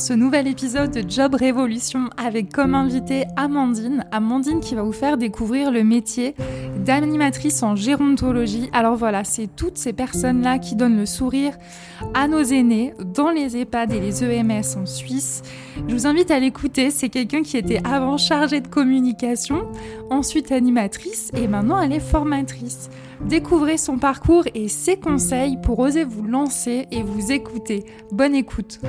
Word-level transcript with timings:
ce 0.00 0.14
nouvel 0.14 0.48
épisode 0.48 0.92
de 0.92 1.04
Job 1.06 1.34
Révolution 1.34 2.08
avec 2.16 2.50
comme 2.50 2.74
invité 2.74 3.26
Amandine. 3.36 4.06
Amandine 4.10 4.60
qui 4.60 4.74
va 4.74 4.82
vous 4.82 4.94
faire 4.94 5.18
découvrir 5.18 5.70
le 5.70 5.84
métier 5.84 6.34
d'animatrice 6.86 7.62
en 7.62 7.76
gérontologie. 7.76 8.70
Alors 8.72 8.96
voilà, 8.96 9.24
c'est 9.24 9.54
toutes 9.54 9.76
ces 9.76 9.92
personnes-là 9.92 10.58
qui 10.58 10.74
donnent 10.74 10.96
le 10.96 11.04
sourire 11.04 11.52
à 12.14 12.28
nos 12.28 12.42
aînés 12.42 12.94
dans 13.14 13.30
les 13.30 13.58
EHPAD 13.58 13.92
et 13.92 14.00
les 14.00 14.24
EMS 14.24 14.78
en 14.78 14.86
Suisse. 14.86 15.42
Je 15.86 15.94
vous 15.94 16.06
invite 16.06 16.30
à 16.30 16.40
l'écouter. 16.40 16.90
C'est 16.90 17.10
quelqu'un 17.10 17.42
qui 17.42 17.58
était 17.58 17.82
avant 17.84 18.16
chargée 18.16 18.62
de 18.62 18.68
communication, 18.68 19.68
ensuite 20.08 20.50
animatrice 20.50 21.30
et 21.34 21.46
maintenant 21.46 21.78
elle 21.78 21.92
est 21.92 22.00
formatrice. 22.00 22.88
Découvrez 23.28 23.76
son 23.76 23.98
parcours 23.98 24.44
et 24.54 24.68
ses 24.68 24.96
conseils 24.96 25.58
pour 25.62 25.78
oser 25.78 26.04
vous 26.04 26.22
lancer 26.22 26.86
et 26.90 27.02
vous 27.02 27.32
écouter. 27.32 27.84
Bonne 28.10 28.34
écoute. 28.34 28.80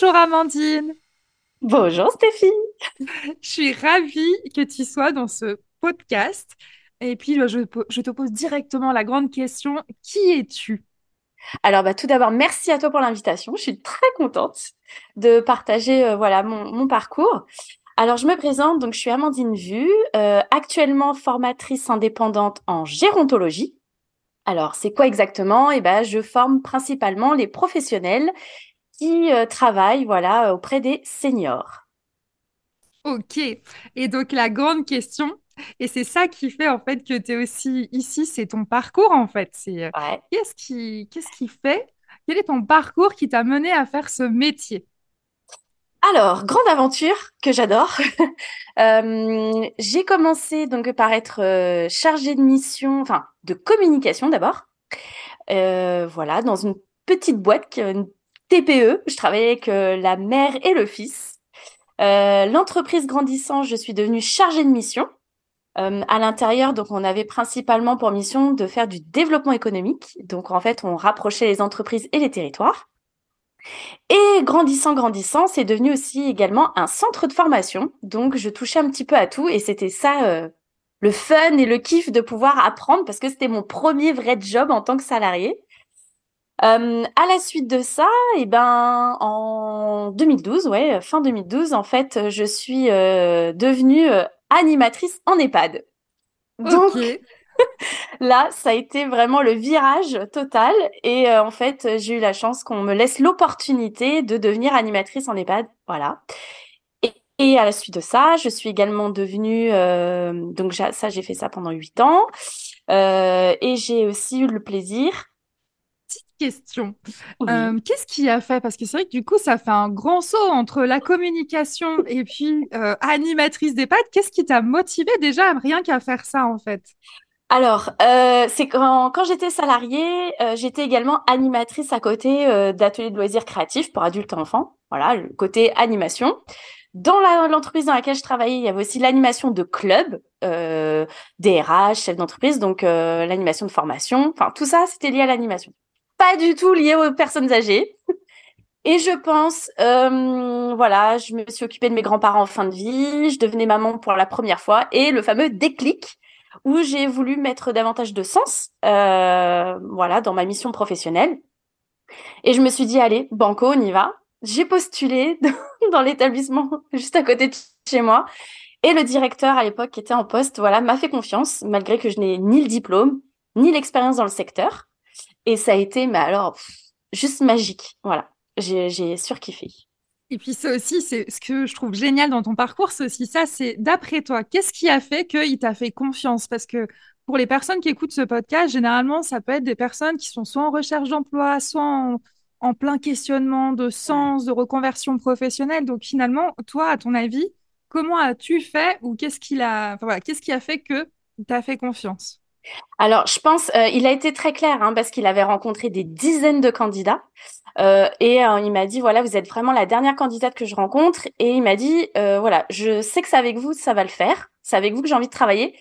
Bonjour 0.00 0.16
Amandine. 0.16 0.94
Bonjour 1.60 2.10
Stéphie. 2.10 2.50
Je 3.42 3.50
suis 3.50 3.72
ravie 3.74 4.34
que 4.56 4.62
tu 4.62 4.86
sois 4.86 5.12
dans 5.12 5.26
ce 5.26 5.60
podcast. 5.82 6.52
Et 7.02 7.16
puis, 7.16 7.34
je, 7.34 7.60
te 8.00 8.10
pose 8.10 8.32
directement 8.32 8.92
la 8.92 9.04
grande 9.04 9.30
question, 9.30 9.82
qui 10.02 10.18
es-tu? 10.30 10.86
Alors, 11.62 11.82
bah, 11.82 11.92
tout 11.92 12.06
d'abord, 12.06 12.30
merci 12.30 12.72
à 12.72 12.78
toi 12.78 12.88
pour 12.88 13.00
l'invitation. 13.00 13.54
Je 13.56 13.60
suis 13.60 13.82
très 13.82 14.06
contente 14.16 14.70
de 15.16 15.40
partager 15.40 16.02
euh, 16.02 16.16
voilà 16.16 16.42
mon, 16.44 16.88
parcours. 16.88 17.44
Alors, 17.98 18.16
je 18.16 18.26
me 18.26 18.36
présente, 18.36 18.78
donc 18.78 18.94
je 18.94 19.00
suis 19.00 19.10
Amandine 19.10 19.54
Vu, 19.54 19.86
euh, 20.16 20.40
actuellement 20.50 21.12
formatrice 21.12 21.90
indépendante 21.90 22.62
en 22.66 22.86
gérontologie. 22.86 23.76
Alors, 24.46 24.76
c'est 24.76 24.94
quoi 24.94 25.06
exactement? 25.06 25.70
Eh 25.70 25.82
ben, 25.82 26.02
je 26.04 26.22
forme 26.22 26.62
principalement 26.62 27.34
les 27.34 27.46
professionnels 27.46 28.32
qui 29.00 29.32
euh, 29.32 29.46
travaille 29.46 30.04
voilà, 30.04 30.54
auprès 30.54 30.80
des 30.80 31.00
seniors. 31.04 31.86
Ok. 33.04 33.38
Et 33.96 34.08
donc 34.08 34.32
la 34.32 34.50
grande 34.50 34.84
question, 34.84 35.40
et 35.78 35.88
c'est 35.88 36.04
ça 36.04 36.28
qui 36.28 36.50
fait 36.50 36.68
en 36.68 36.78
fait 36.78 37.02
que 37.02 37.16
tu 37.16 37.32
es 37.32 37.36
aussi 37.36 37.88
ici, 37.92 38.26
c'est 38.26 38.46
ton 38.46 38.66
parcours 38.66 39.10
en 39.12 39.26
fait. 39.26 39.50
C'est 39.54 39.84
euh, 39.84 39.90
qu'est-ce 40.30 40.54
qui 40.54 41.08
qu'est-ce 41.10 41.30
qui 41.38 41.48
fait 41.48 41.86
Quel 42.28 42.36
est 42.36 42.44
ton 42.44 42.62
parcours 42.62 43.14
qui 43.14 43.28
t'a 43.28 43.42
mené 43.42 43.72
à 43.72 43.86
faire 43.86 44.10
ce 44.10 44.22
métier? 44.22 44.86
Alors, 46.12 46.44
grande 46.44 46.68
aventure 46.68 47.16
que 47.42 47.52
j'adore. 47.52 47.96
Euh, 48.78 49.68
j'ai 49.78 50.04
commencé 50.06 50.66
donc 50.66 50.90
par 50.92 51.12
être 51.12 51.88
chargée 51.90 52.34
de 52.34 52.40
mission, 52.40 53.02
enfin 53.02 53.26
de 53.44 53.52
communication 53.52 54.30
d'abord. 54.30 54.62
voilà, 55.48 56.40
dans 56.40 56.56
une 56.56 56.76
petite 57.04 57.36
boîte, 57.36 57.76
une 57.76 58.06
TPE. 58.50 59.02
Je 59.06 59.16
travaillais 59.16 59.46
avec 59.46 59.68
euh, 59.68 59.96
la 59.96 60.16
mère 60.16 60.54
et 60.66 60.74
le 60.74 60.84
fils. 60.84 61.38
Euh, 62.00 62.46
l'entreprise 62.46 63.06
grandissant, 63.06 63.62
je 63.62 63.76
suis 63.76 63.94
devenue 63.94 64.20
chargée 64.20 64.64
de 64.64 64.68
mission. 64.68 65.08
Euh, 65.78 66.02
à 66.08 66.18
l'intérieur, 66.18 66.72
donc 66.72 66.88
on 66.90 67.04
avait 67.04 67.24
principalement 67.24 67.96
pour 67.96 68.10
mission 68.10 68.52
de 68.52 68.66
faire 68.66 68.88
du 68.88 69.00
développement 69.00 69.52
économique. 69.52 70.18
Donc 70.24 70.50
en 70.50 70.60
fait, 70.60 70.82
on 70.82 70.96
rapprochait 70.96 71.46
les 71.46 71.62
entreprises 71.62 72.08
et 72.12 72.18
les 72.18 72.30
territoires. 72.30 72.90
Et 74.08 74.42
grandissant, 74.42 74.94
grandissant, 74.94 75.46
c'est 75.46 75.64
devenu 75.64 75.92
aussi 75.92 76.28
également 76.28 76.76
un 76.76 76.88
centre 76.88 77.28
de 77.28 77.32
formation. 77.32 77.92
Donc 78.02 78.36
je 78.36 78.50
touchais 78.50 78.80
un 78.80 78.90
petit 78.90 79.04
peu 79.04 79.14
à 79.14 79.28
tout 79.28 79.48
et 79.48 79.60
c'était 79.60 79.90
ça 79.90 80.50
le 81.00 81.10
fun 81.12 81.56
et 81.56 81.66
le 81.66 81.78
kiff 81.78 82.10
de 82.10 82.20
pouvoir 82.20 82.64
apprendre 82.64 83.04
parce 83.04 83.18
que 83.20 83.28
c'était 83.28 83.48
mon 83.48 83.62
premier 83.62 84.12
vrai 84.12 84.38
job 84.40 84.70
en 84.70 84.80
tant 84.80 84.96
que 84.96 85.02
salarié. 85.02 85.62
Euh, 86.62 87.04
à 87.16 87.26
la 87.26 87.38
suite 87.38 87.68
de 87.68 87.80
ça, 87.80 88.08
et 88.36 88.42
eh 88.42 88.46
ben 88.46 89.16
en 89.20 90.10
2012, 90.10 90.66
ouais, 90.68 91.00
fin 91.00 91.22
2012, 91.22 91.72
en 91.72 91.82
fait, 91.82 92.28
je 92.28 92.44
suis 92.44 92.90
euh, 92.90 93.54
devenue 93.54 94.10
euh, 94.10 94.24
animatrice 94.50 95.22
en 95.24 95.38
EHPAD. 95.38 95.86
Donc 96.58 96.92
là, 98.20 98.48
ça 98.50 98.70
a 98.70 98.72
été 98.74 99.06
vraiment 99.06 99.40
le 99.40 99.52
virage 99.52 100.20
total 100.32 100.74
et 101.02 101.30
euh, 101.30 101.42
en 101.42 101.50
fait, 101.50 101.96
j'ai 101.96 102.16
eu 102.16 102.20
la 102.20 102.34
chance 102.34 102.62
qu'on 102.62 102.82
me 102.82 102.92
laisse 102.92 103.20
l'opportunité 103.20 104.20
de 104.20 104.36
devenir 104.36 104.74
animatrice 104.74 105.28
en 105.28 105.36
EHPAD, 105.36 105.66
voilà. 105.86 106.20
Et, 107.02 107.12
et, 107.38 107.58
à 107.58 107.64
la 107.64 107.72
suite 107.72 107.94
de 107.94 108.00
ça, 108.00 108.36
je 108.36 108.50
suis 108.50 108.68
également 108.68 109.08
devenue 109.08 109.70
donc 110.54 110.74
ça, 110.74 111.08
j'ai 111.08 111.22
fait 111.22 111.32
ça 111.32 111.48
pendant 111.48 111.70
huit 111.70 111.98
ans 112.00 112.26
et 112.90 113.76
j'ai 113.76 114.04
aussi 114.04 114.40
eu 114.40 114.46
le 114.46 114.62
plaisir 114.62 115.29
question. 116.40 116.94
Euh, 117.42 117.78
qu'est-ce 117.84 118.06
qui 118.06 118.28
a 118.28 118.40
fait? 118.40 118.60
Parce 118.60 118.76
que 118.76 118.86
c'est 118.86 118.96
vrai 118.96 119.04
que 119.04 119.10
du 119.10 119.24
coup, 119.24 119.38
ça 119.38 119.58
fait 119.58 119.70
un 119.70 119.90
grand 119.90 120.22
saut 120.22 120.50
entre 120.50 120.82
la 120.82 120.98
communication 120.98 121.98
et 122.06 122.24
puis 122.24 122.66
euh, 122.74 122.96
animatrice 123.02 123.74
d'EHPAD. 123.74 124.00
Qu'est-ce 124.10 124.30
qui 124.30 124.44
t'a 124.46 124.62
motivé 124.62 125.10
déjà 125.20 125.52
rien 125.52 125.82
qu'à 125.82 126.00
faire 126.00 126.24
ça 126.24 126.46
en 126.46 126.58
fait? 126.58 126.82
Alors, 127.50 127.90
euh, 128.00 128.46
c'est 128.48 128.68
quand, 128.68 129.10
quand 129.10 129.24
j'étais 129.24 129.50
salariée, 129.50 130.32
j'étais 130.54 130.84
également 130.84 131.20
animatrice 131.26 131.92
à 131.92 132.00
côté 132.00 132.46
d'ateliers 132.72 133.10
de 133.10 133.16
loisirs 133.16 133.44
créatifs 133.44 133.92
pour 133.92 134.02
adultes 134.02 134.32
et 134.32 134.36
enfants. 134.36 134.76
Voilà, 134.90 135.16
le 135.16 135.28
côté 135.30 135.74
animation. 135.76 136.36
Dans 136.94 137.20
l'entreprise 137.48 137.86
dans 137.86 137.94
laquelle 137.94 138.16
je 138.16 138.22
travaillais, 138.22 138.56
il 138.56 138.62
y 138.62 138.68
avait 138.68 138.80
aussi 138.80 138.98
l'animation 138.98 139.50
de 139.50 139.62
club, 139.62 140.20
euh, 140.42 141.06
DRH, 141.38 142.02
chef 142.02 142.16
d'entreprise, 142.16 142.58
donc 142.60 142.82
l'animation 142.82 143.66
de 143.66 143.70
formation. 143.70 144.32
Enfin, 144.34 144.52
tout 144.54 144.66
ça, 144.66 144.84
c'était 144.88 145.10
lié 145.10 145.20
à 145.20 145.26
l'animation 145.26 145.72
pas 146.20 146.36
du 146.36 146.54
tout 146.54 146.74
lié 146.74 146.94
aux 146.94 147.12
personnes 147.14 147.50
âgées. 147.50 147.96
Et 148.84 148.98
je 148.98 149.16
pense, 149.18 149.70
euh, 149.80 150.74
voilà, 150.74 151.16
je 151.16 151.34
me 151.34 151.44
suis 151.48 151.64
occupée 151.64 151.88
de 151.88 151.94
mes 151.94 152.02
grands-parents 152.02 152.42
en 152.42 152.46
fin 152.46 152.66
de 152.66 152.74
vie, 152.74 153.30
je 153.30 153.38
devenais 153.38 153.64
maman 153.64 153.98
pour 153.98 154.12
la 154.12 154.26
première 154.26 154.60
fois, 154.60 154.86
et 154.92 155.12
le 155.12 155.22
fameux 155.22 155.48
déclic 155.48 156.18
où 156.64 156.82
j'ai 156.82 157.06
voulu 157.06 157.36
mettre 157.36 157.72
davantage 157.72 158.12
de 158.12 158.22
sens, 158.22 158.70
euh, 158.84 159.78
voilà, 159.90 160.20
dans 160.20 160.34
ma 160.34 160.44
mission 160.44 160.72
professionnelle. 160.72 161.38
Et 162.44 162.52
je 162.52 162.60
me 162.60 162.68
suis 162.68 162.84
dit, 162.84 163.00
allez, 163.00 163.28
banco, 163.30 163.68
on 163.68 163.80
y 163.80 163.90
va. 163.90 164.12
J'ai 164.42 164.66
postulé 164.66 165.38
dans 165.92 166.02
l'établissement 166.02 166.70
juste 166.92 167.16
à 167.16 167.22
côté 167.22 167.48
de 167.48 167.56
chez 167.88 168.02
moi. 168.02 168.26
Et 168.82 168.92
le 168.92 169.04
directeur 169.04 169.56
à 169.56 169.64
l'époque 169.64 169.90
qui 169.90 170.00
était 170.00 170.14
en 170.14 170.24
poste, 170.24 170.58
voilà, 170.58 170.82
m'a 170.82 170.96
fait 170.98 171.10
confiance, 171.10 171.62
malgré 171.62 171.98
que 171.98 172.10
je 172.10 172.20
n'ai 172.20 172.36
ni 172.36 172.60
le 172.60 172.68
diplôme, 172.68 173.20
ni 173.56 173.72
l'expérience 173.72 174.16
dans 174.16 174.24
le 174.24 174.30
secteur. 174.30 174.89
Et 175.46 175.56
ça 175.56 175.72
a 175.72 175.76
été, 175.76 176.06
mais 176.06 176.18
alors, 176.18 176.58
juste 177.12 177.40
magique. 177.40 177.96
Voilà, 178.04 178.30
j'ai 178.56 179.16
surkiffé. 179.16 179.68
Et 180.30 180.38
puis 180.38 180.54
ça 180.54 180.74
aussi, 180.74 181.02
c'est 181.02 181.28
ce 181.28 181.40
que 181.40 181.66
je 181.66 181.74
trouve 181.74 181.92
génial 181.92 182.30
dans 182.30 182.42
ton 182.42 182.54
parcours, 182.54 182.92
c'est 182.92 183.04
aussi 183.04 183.26
ça, 183.26 183.46
c'est 183.46 183.74
d'après 183.78 184.22
toi, 184.22 184.44
qu'est-ce 184.44 184.72
qui 184.72 184.88
a 184.88 185.00
fait 185.00 185.26
qu'il 185.26 185.58
t'a 185.58 185.74
fait 185.74 185.90
confiance? 185.90 186.46
Parce 186.46 186.66
que 186.66 186.86
pour 187.26 187.36
les 187.36 187.46
personnes 187.46 187.80
qui 187.80 187.88
écoutent 187.88 188.12
ce 188.12 188.20
podcast, 188.22 188.72
généralement, 188.72 189.22
ça 189.22 189.40
peut 189.40 189.52
être 189.52 189.64
des 189.64 189.74
personnes 189.74 190.16
qui 190.16 190.28
sont 190.28 190.44
soit 190.44 190.62
en 190.62 190.70
recherche 190.70 191.08
d'emploi, 191.08 191.58
soit 191.58 192.18
en, 192.60 192.74
plein 192.74 192.98
questionnement 192.98 193.72
de 193.72 193.90
sens, 193.90 194.44
de 194.44 194.52
reconversion 194.52 195.16
professionnelle. 195.18 195.84
Donc 195.84 196.04
finalement, 196.04 196.54
toi, 196.66 196.90
à 196.90 196.98
ton 196.98 197.14
avis, 197.14 197.46
comment 197.88 198.16
as-tu 198.18 198.60
fait 198.60 198.98
ou 199.02 199.16
qu'est-ce 199.16 199.40
qui 199.40 199.60
a, 199.60 199.92
a 199.94 200.60
fait 200.60 200.78
que 200.80 201.08
tu 201.46 201.54
as 201.54 201.62
fait 201.62 201.76
confiance? 201.76 202.40
Alors, 202.98 203.26
je 203.26 203.40
pense, 203.40 203.70
euh, 203.74 203.88
il 203.88 204.06
a 204.06 204.12
été 204.12 204.32
très 204.32 204.52
clair 204.52 204.82
hein, 204.82 204.92
parce 204.92 205.10
qu'il 205.10 205.26
avait 205.26 205.42
rencontré 205.42 205.90
des 205.90 206.04
dizaines 206.04 206.60
de 206.60 206.70
candidats. 206.70 207.22
et 207.78 208.36
il 208.40 208.72
m'a 208.72 208.86
dit 208.86 209.00
voilà, 209.00 209.22
vous 209.22 209.36
êtes 209.36 209.48
vraiment 209.48 209.72
la 209.72 209.86
dernière 209.86 210.16
candidate 210.16 210.54
que 210.54 210.66
je 210.66 210.74
rencontre. 210.74 211.28
Et 211.38 211.50
il 211.50 211.62
m'a 211.62 211.76
dit 211.76 212.08
voilà, 212.14 212.66
je 212.70 213.00
sais 213.00 213.22
que 213.22 213.28
c'est 213.28 213.36
avec 213.36 213.56
vous, 213.58 213.72
ça 213.72 213.94
va 213.94 214.02
le 214.02 214.10
faire. 214.10 214.50
C'est 214.62 214.76
avec 214.76 214.94
vous 214.94 215.02
que 215.02 215.08
j'ai 215.08 215.14
envie 215.14 215.26
de 215.26 215.32
travailler, 215.32 215.74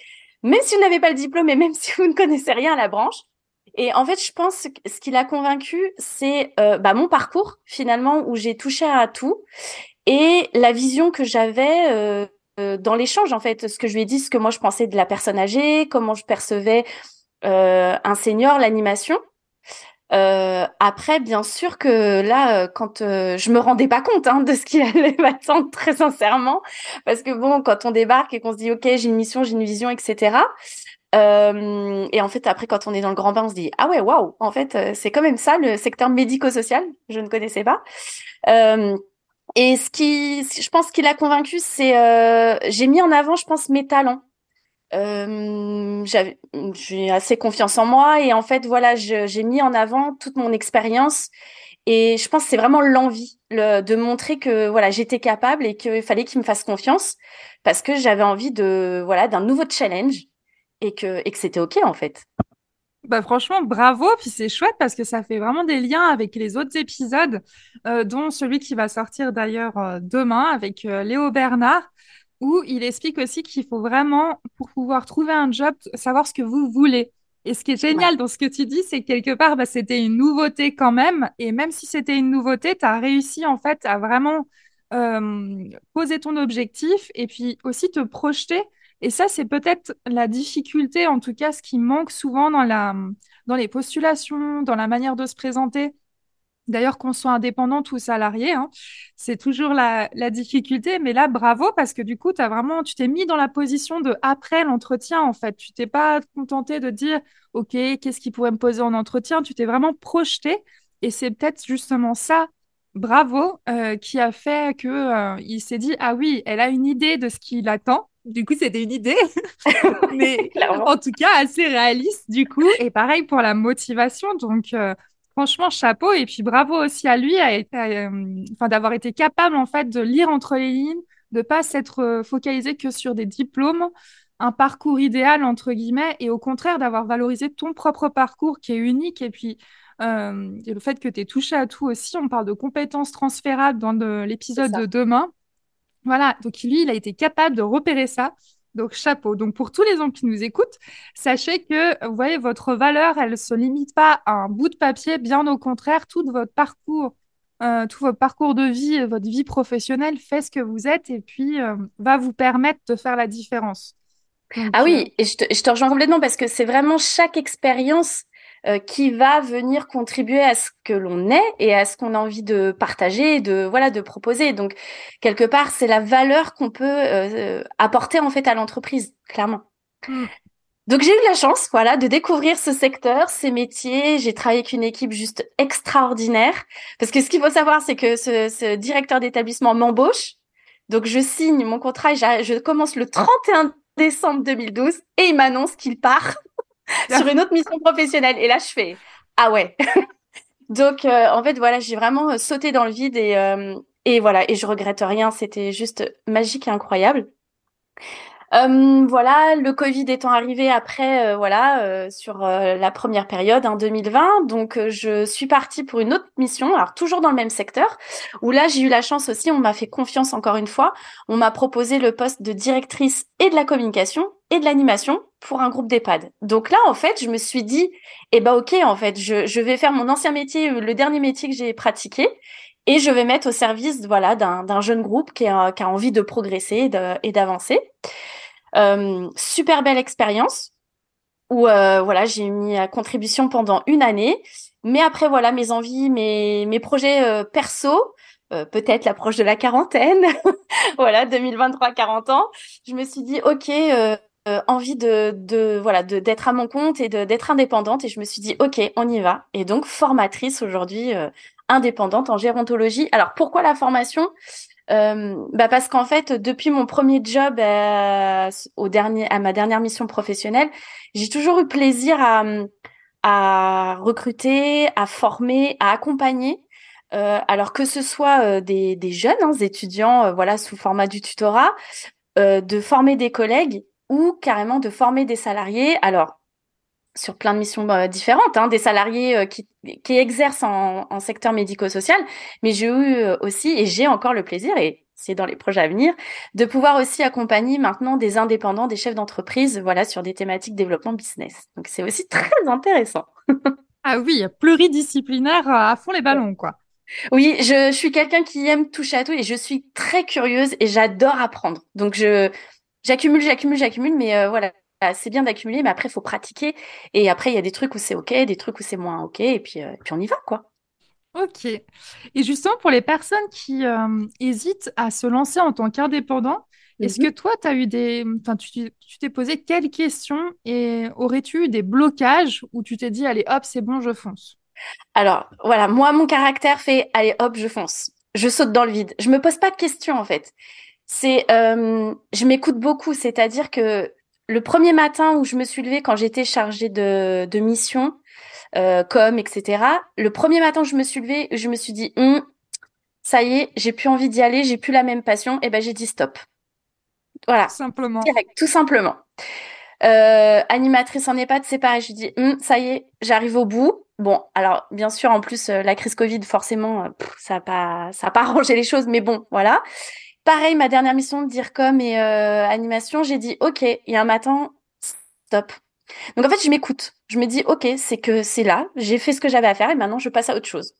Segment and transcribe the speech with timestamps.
[0.43, 2.77] même si vous n'avez pas le diplôme et même si vous ne connaissez rien à
[2.77, 3.21] la branche.
[3.75, 8.23] Et en fait, je pense que ce qui l'a convaincu, c'est bah, mon parcours finalement
[8.27, 9.43] où j'ai touché à tout
[10.09, 12.25] et la vision que j'avais euh,
[12.77, 14.87] dans l'échange en fait, ce que je lui ai dit, ce que moi je pensais
[14.87, 16.85] de la personne âgée, comment je percevais
[17.45, 19.17] euh, un senior, l'animation.
[20.11, 24.65] Euh, après, bien sûr que là, quand je me rendais pas compte hein, de ce
[24.65, 26.61] qui allait m'attendre très sincèrement,
[27.05, 29.51] parce que bon, quand on débarque et qu'on se dit ok, j'ai une mission, j'ai
[29.53, 30.37] une vision, etc.
[31.13, 33.87] et en fait, après, quand on est dans le grand bain, on se dit ah
[33.87, 36.83] ouais, waouh, en fait, c'est quand même ça le secteur médico-social.
[37.09, 37.83] Je ne connaissais pas.
[39.55, 43.45] Et ce qui, je pense, qu'il a convaincu, c'est euh, j'ai mis en avant, je
[43.45, 44.21] pense, mes talents.
[44.93, 46.03] Euh,
[46.73, 50.51] j'ai assez confiance en moi et en fait, voilà, j'ai mis en avant toute mon
[50.51, 51.29] expérience
[51.85, 56.01] et je pense que c'est vraiment l'envie de montrer que voilà, j'étais capable et qu'il
[56.01, 57.17] fallait qu'il me fasse confiance
[57.63, 60.23] parce que j'avais envie de voilà d'un nouveau challenge
[60.81, 62.23] et que et que c'était ok en fait.
[63.07, 64.07] Bah franchement, bravo.
[64.19, 67.41] Puis c'est chouette parce que ça fait vraiment des liens avec les autres épisodes,
[67.87, 71.83] euh, dont celui qui va sortir d'ailleurs euh, demain avec euh, Léo Bernard,
[72.41, 76.41] où il explique aussi qu'il faut vraiment, pour pouvoir trouver un job, savoir ce que
[76.41, 77.11] vous voulez.
[77.45, 79.65] Et ce qui est génial dans ce que tu dis, c'est que quelque part, bah,
[79.65, 81.29] c'était une nouveauté quand même.
[81.39, 84.45] Et même si c'était une nouveauté, tu as réussi en fait à vraiment
[85.93, 88.59] poser ton objectif et puis aussi te projeter
[89.01, 92.93] et ça, c'est peut-être la difficulté, en tout cas, ce qui manque souvent dans, la,
[93.47, 95.95] dans les postulations, dans la manière de se présenter.
[96.67, 98.69] D'ailleurs, qu'on soit indépendant ou salarié, hein,
[99.15, 100.99] c'est toujours la, la, difficulté.
[100.99, 104.01] Mais là, bravo, parce que du coup, as vraiment, tu t'es mis dans la position
[104.01, 105.55] de après l'entretien, en fait.
[105.57, 107.21] Tu t'es pas contenté de dire,
[107.53, 109.41] OK, qu'est-ce qui pourrait me poser en entretien?
[109.41, 110.57] Tu t'es vraiment projeté.
[111.01, 112.47] Et c'est peut-être justement ça,
[112.95, 116.85] bravo, euh, qui a fait que euh, il s'est dit, ah oui, elle a une
[116.85, 119.15] idée de ce qu'il attend du coup, c'était une idée,
[120.13, 122.67] mais en tout cas assez réaliste du coup.
[122.79, 124.33] Et pareil pour la motivation.
[124.35, 124.93] Donc, euh,
[125.31, 126.11] franchement, chapeau.
[126.13, 128.09] Et puis bravo aussi à lui, euh,
[128.67, 131.01] d'avoir été capable en fait de lire entre les lignes,
[131.31, 133.87] de pas s'être euh, focalisé que sur des diplômes,
[134.39, 138.77] un parcours idéal entre guillemets, et au contraire d'avoir valorisé ton propre parcours qui est
[138.77, 139.21] unique.
[139.21, 139.57] Et puis
[140.01, 142.15] le fait que tu es touché à tout aussi.
[142.15, 143.91] On parle de compétences transférables dans
[144.25, 145.29] l'épisode de demain.
[146.05, 148.33] Voilà, donc lui, il a été capable de repérer ça.
[148.75, 149.35] Donc, chapeau.
[149.35, 150.77] Donc, pour tous les gens qui nous écoutent,
[151.15, 154.77] sachez que, vous voyez, votre valeur, elle ne se limite pas à un bout de
[154.77, 157.15] papier, bien au contraire, tout votre parcours,
[157.61, 161.19] euh, tout votre parcours de vie, votre vie professionnelle fait ce que vous êtes et
[161.19, 163.95] puis euh, va vous permettre de faire la différence.
[164.73, 167.35] ah oui, euh, et je te, je te rejoins complètement parce que c'est vraiment chaque
[167.37, 168.23] expérience
[168.67, 172.19] euh, qui va venir contribuer à ce que l'on est et à ce qu'on a
[172.19, 174.53] envie de partager, de voilà, de proposer.
[174.53, 174.73] Donc
[175.21, 179.61] quelque part, c'est la valeur qu'on peut euh, apporter en fait à l'entreprise, clairement.
[180.07, 180.25] Mm.
[180.87, 184.17] Donc j'ai eu la chance, voilà, de découvrir ce secteur, ces métiers.
[184.17, 186.65] J'ai travaillé avec une équipe juste extraordinaire.
[186.97, 190.33] Parce que ce qu'il faut savoir, c'est que ce, ce directeur d'établissement m'embauche.
[190.89, 195.75] Donc je signe mon contrat et je commence le 31 décembre 2012 et il m'annonce
[195.75, 196.37] qu'il part
[197.09, 198.37] sur une autre mission professionnelle.
[198.39, 198.97] Et là, je fais
[199.41, 199.75] ah ouais.
[200.69, 204.19] Donc euh, en fait voilà, j'ai vraiment euh, sauté dans le vide et euh, et
[204.19, 205.31] voilà et je regrette rien.
[205.31, 207.27] C'était juste magique et incroyable.
[208.51, 214.47] Voilà, le Covid étant arrivé après, voilà, sur la première période, en 2020.
[214.47, 217.95] Donc, je suis partie pour une autre mission, alors toujours dans le même secteur,
[218.41, 220.93] où là, j'ai eu la chance aussi, on m'a fait confiance encore une fois.
[221.27, 225.61] On m'a proposé le poste de directrice et de la communication et de l'animation pour
[225.61, 226.31] un groupe d'EHPAD.
[226.41, 227.89] Donc là, en fait, je me suis dit,
[228.31, 231.49] eh ben ok, en fait, je, je vais faire mon ancien métier, le dernier métier
[231.49, 232.27] que j'ai pratiqué,
[232.89, 236.11] et je vais mettre au service voilà d'un jeune groupe qui a, qui a envie
[236.11, 236.89] de progresser
[237.21, 237.79] et d'avancer.
[238.75, 240.71] Euh, super belle expérience
[241.49, 244.41] où euh, voilà j'ai mis à contribution pendant une année.
[244.83, 248.15] Mais après voilà mes envies, mes mes projets euh, perso,
[248.49, 250.25] peut-être l'approche de la quarantaine,
[250.97, 252.47] voilà 2023-40 ans,
[252.87, 253.69] je me suis dit ok
[254.67, 258.25] envie de, de voilà de d'être à mon compte et d'être indépendante et je me
[258.25, 261.13] suis dit ok on y va et donc formatrice aujourd'hui
[261.69, 263.07] indépendante en gérontologie.
[263.11, 264.29] Alors pourquoi la formation?
[264.91, 269.79] Euh, bah parce qu'en fait, depuis mon premier job euh, au dernier, à ma dernière
[269.79, 270.69] mission professionnelle,
[271.13, 272.43] j'ai toujours eu plaisir à,
[273.21, 276.59] à recruter, à former, à accompagner.
[277.13, 281.07] Euh, alors que ce soit euh, des, des, jeunes hein, étudiants, euh, voilà, sous format
[281.07, 281.71] du tutorat,
[282.37, 285.97] de former des collègues ou carrément de former des salariés.
[286.01, 286.39] Alors,
[287.15, 289.67] sur plein de missions bah, différentes, hein, des salariés euh, qui,
[290.03, 292.19] qui, exercent en, en secteur médico-social,
[292.63, 295.81] mais j'ai eu euh, aussi, et j'ai encore le plaisir, et c'est dans les projets
[295.81, 296.13] à venir,
[296.53, 301.13] de pouvoir aussi accompagner maintenant des indépendants, des chefs d'entreprise, voilà, sur des thématiques développement
[301.13, 301.65] business.
[301.75, 303.25] Donc c'est aussi très intéressant.
[304.03, 306.79] ah oui, pluridisciplinaire à fond les ballons, quoi.
[307.31, 310.75] Oui, je, je suis quelqu'un qui aime toucher à tout et je suis très curieuse
[310.79, 311.81] et j'adore apprendre.
[311.95, 312.51] Donc je
[313.09, 314.71] j'accumule, j'accumule, j'accumule, mais euh, voilà,
[315.13, 316.75] c'est bien d'accumuler, mais après il faut pratiquer.
[317.13, 319.23] Et après il y a des trucs où c'est ok, des trucs où c'est moins
[319.23, 320.71] ok, et puis euh, puis on y va quoi.
[321.35, 321.65] Ok.
[321.65, 326.65] Et justement pour les personnes qui euh, hésitent à se lancer en tant qu'indépendant,
[326.99, 328.25] est-ce que toi, tu as eu des.
[328.41, 333.25] Enfin, tu t'es posé quelles questions et aurais-tu eu des blocages où tu t'es dit,
[333.25, 334.57] allez, hop, c'est bon, je fonce?
[335.13, 338.11] Alors, voilà, moi, mon caractère fait, allez, hop, je fonce.
[338.35, 339.15] Je saute dans le vide.
[339.19, 340.53] Je me pose pas de questions, en fait.
[341.11, 341.49] C'est.
[341.49, 344.13] Euh, je m'écoute beaucoup, c'est-à-dire que
[344.47, 348.13] le premier matin où je me suis levée, quand j'étais chargée de, de mission,
[348.77, 349.83] euh, com, etc.,
[350.17, 352.45] le premier matin où je me suis levée, je me suis dit, hum,
[353.23, 355.81] ça y est, j'ai plus envie d'y aller, j'ai plus la même passion, et ben
[355.81, 356.37] j'ai dit stop.
[357.47, 357.65] Voilà.
[357.65, 358.21] Tout simplement.
[358.55, 359.15] tout simplement.
[360.03, 362.01] Euh, animatrice en EHPAD, c'est pareil.
[362.01, 364.05] Je dis, hum, ça y est, j'arrive au bout.
[364.19, 368.09] Bon, alors bien sûr, en plus euh, la crise Covid, forcément, euh, ça n'a pas,
[368.13, 369.81] ça a pas arrangé les choses, mais bon, voilà.
[370.49, 374.21] Pareil, ma dernière mission de dire comme et animation, j'ai dit, ok, il y a
[374.21, 375.71] un matin, stop.
[376.35, 377.13] Donc en fait, je m'écoute.
[377.27, 379.91] Je me dis, ok, c'est que c'est là, j'ai fait ce que j'avais à faire
[379.91, 380.95] et maintenant je passe à autre chose.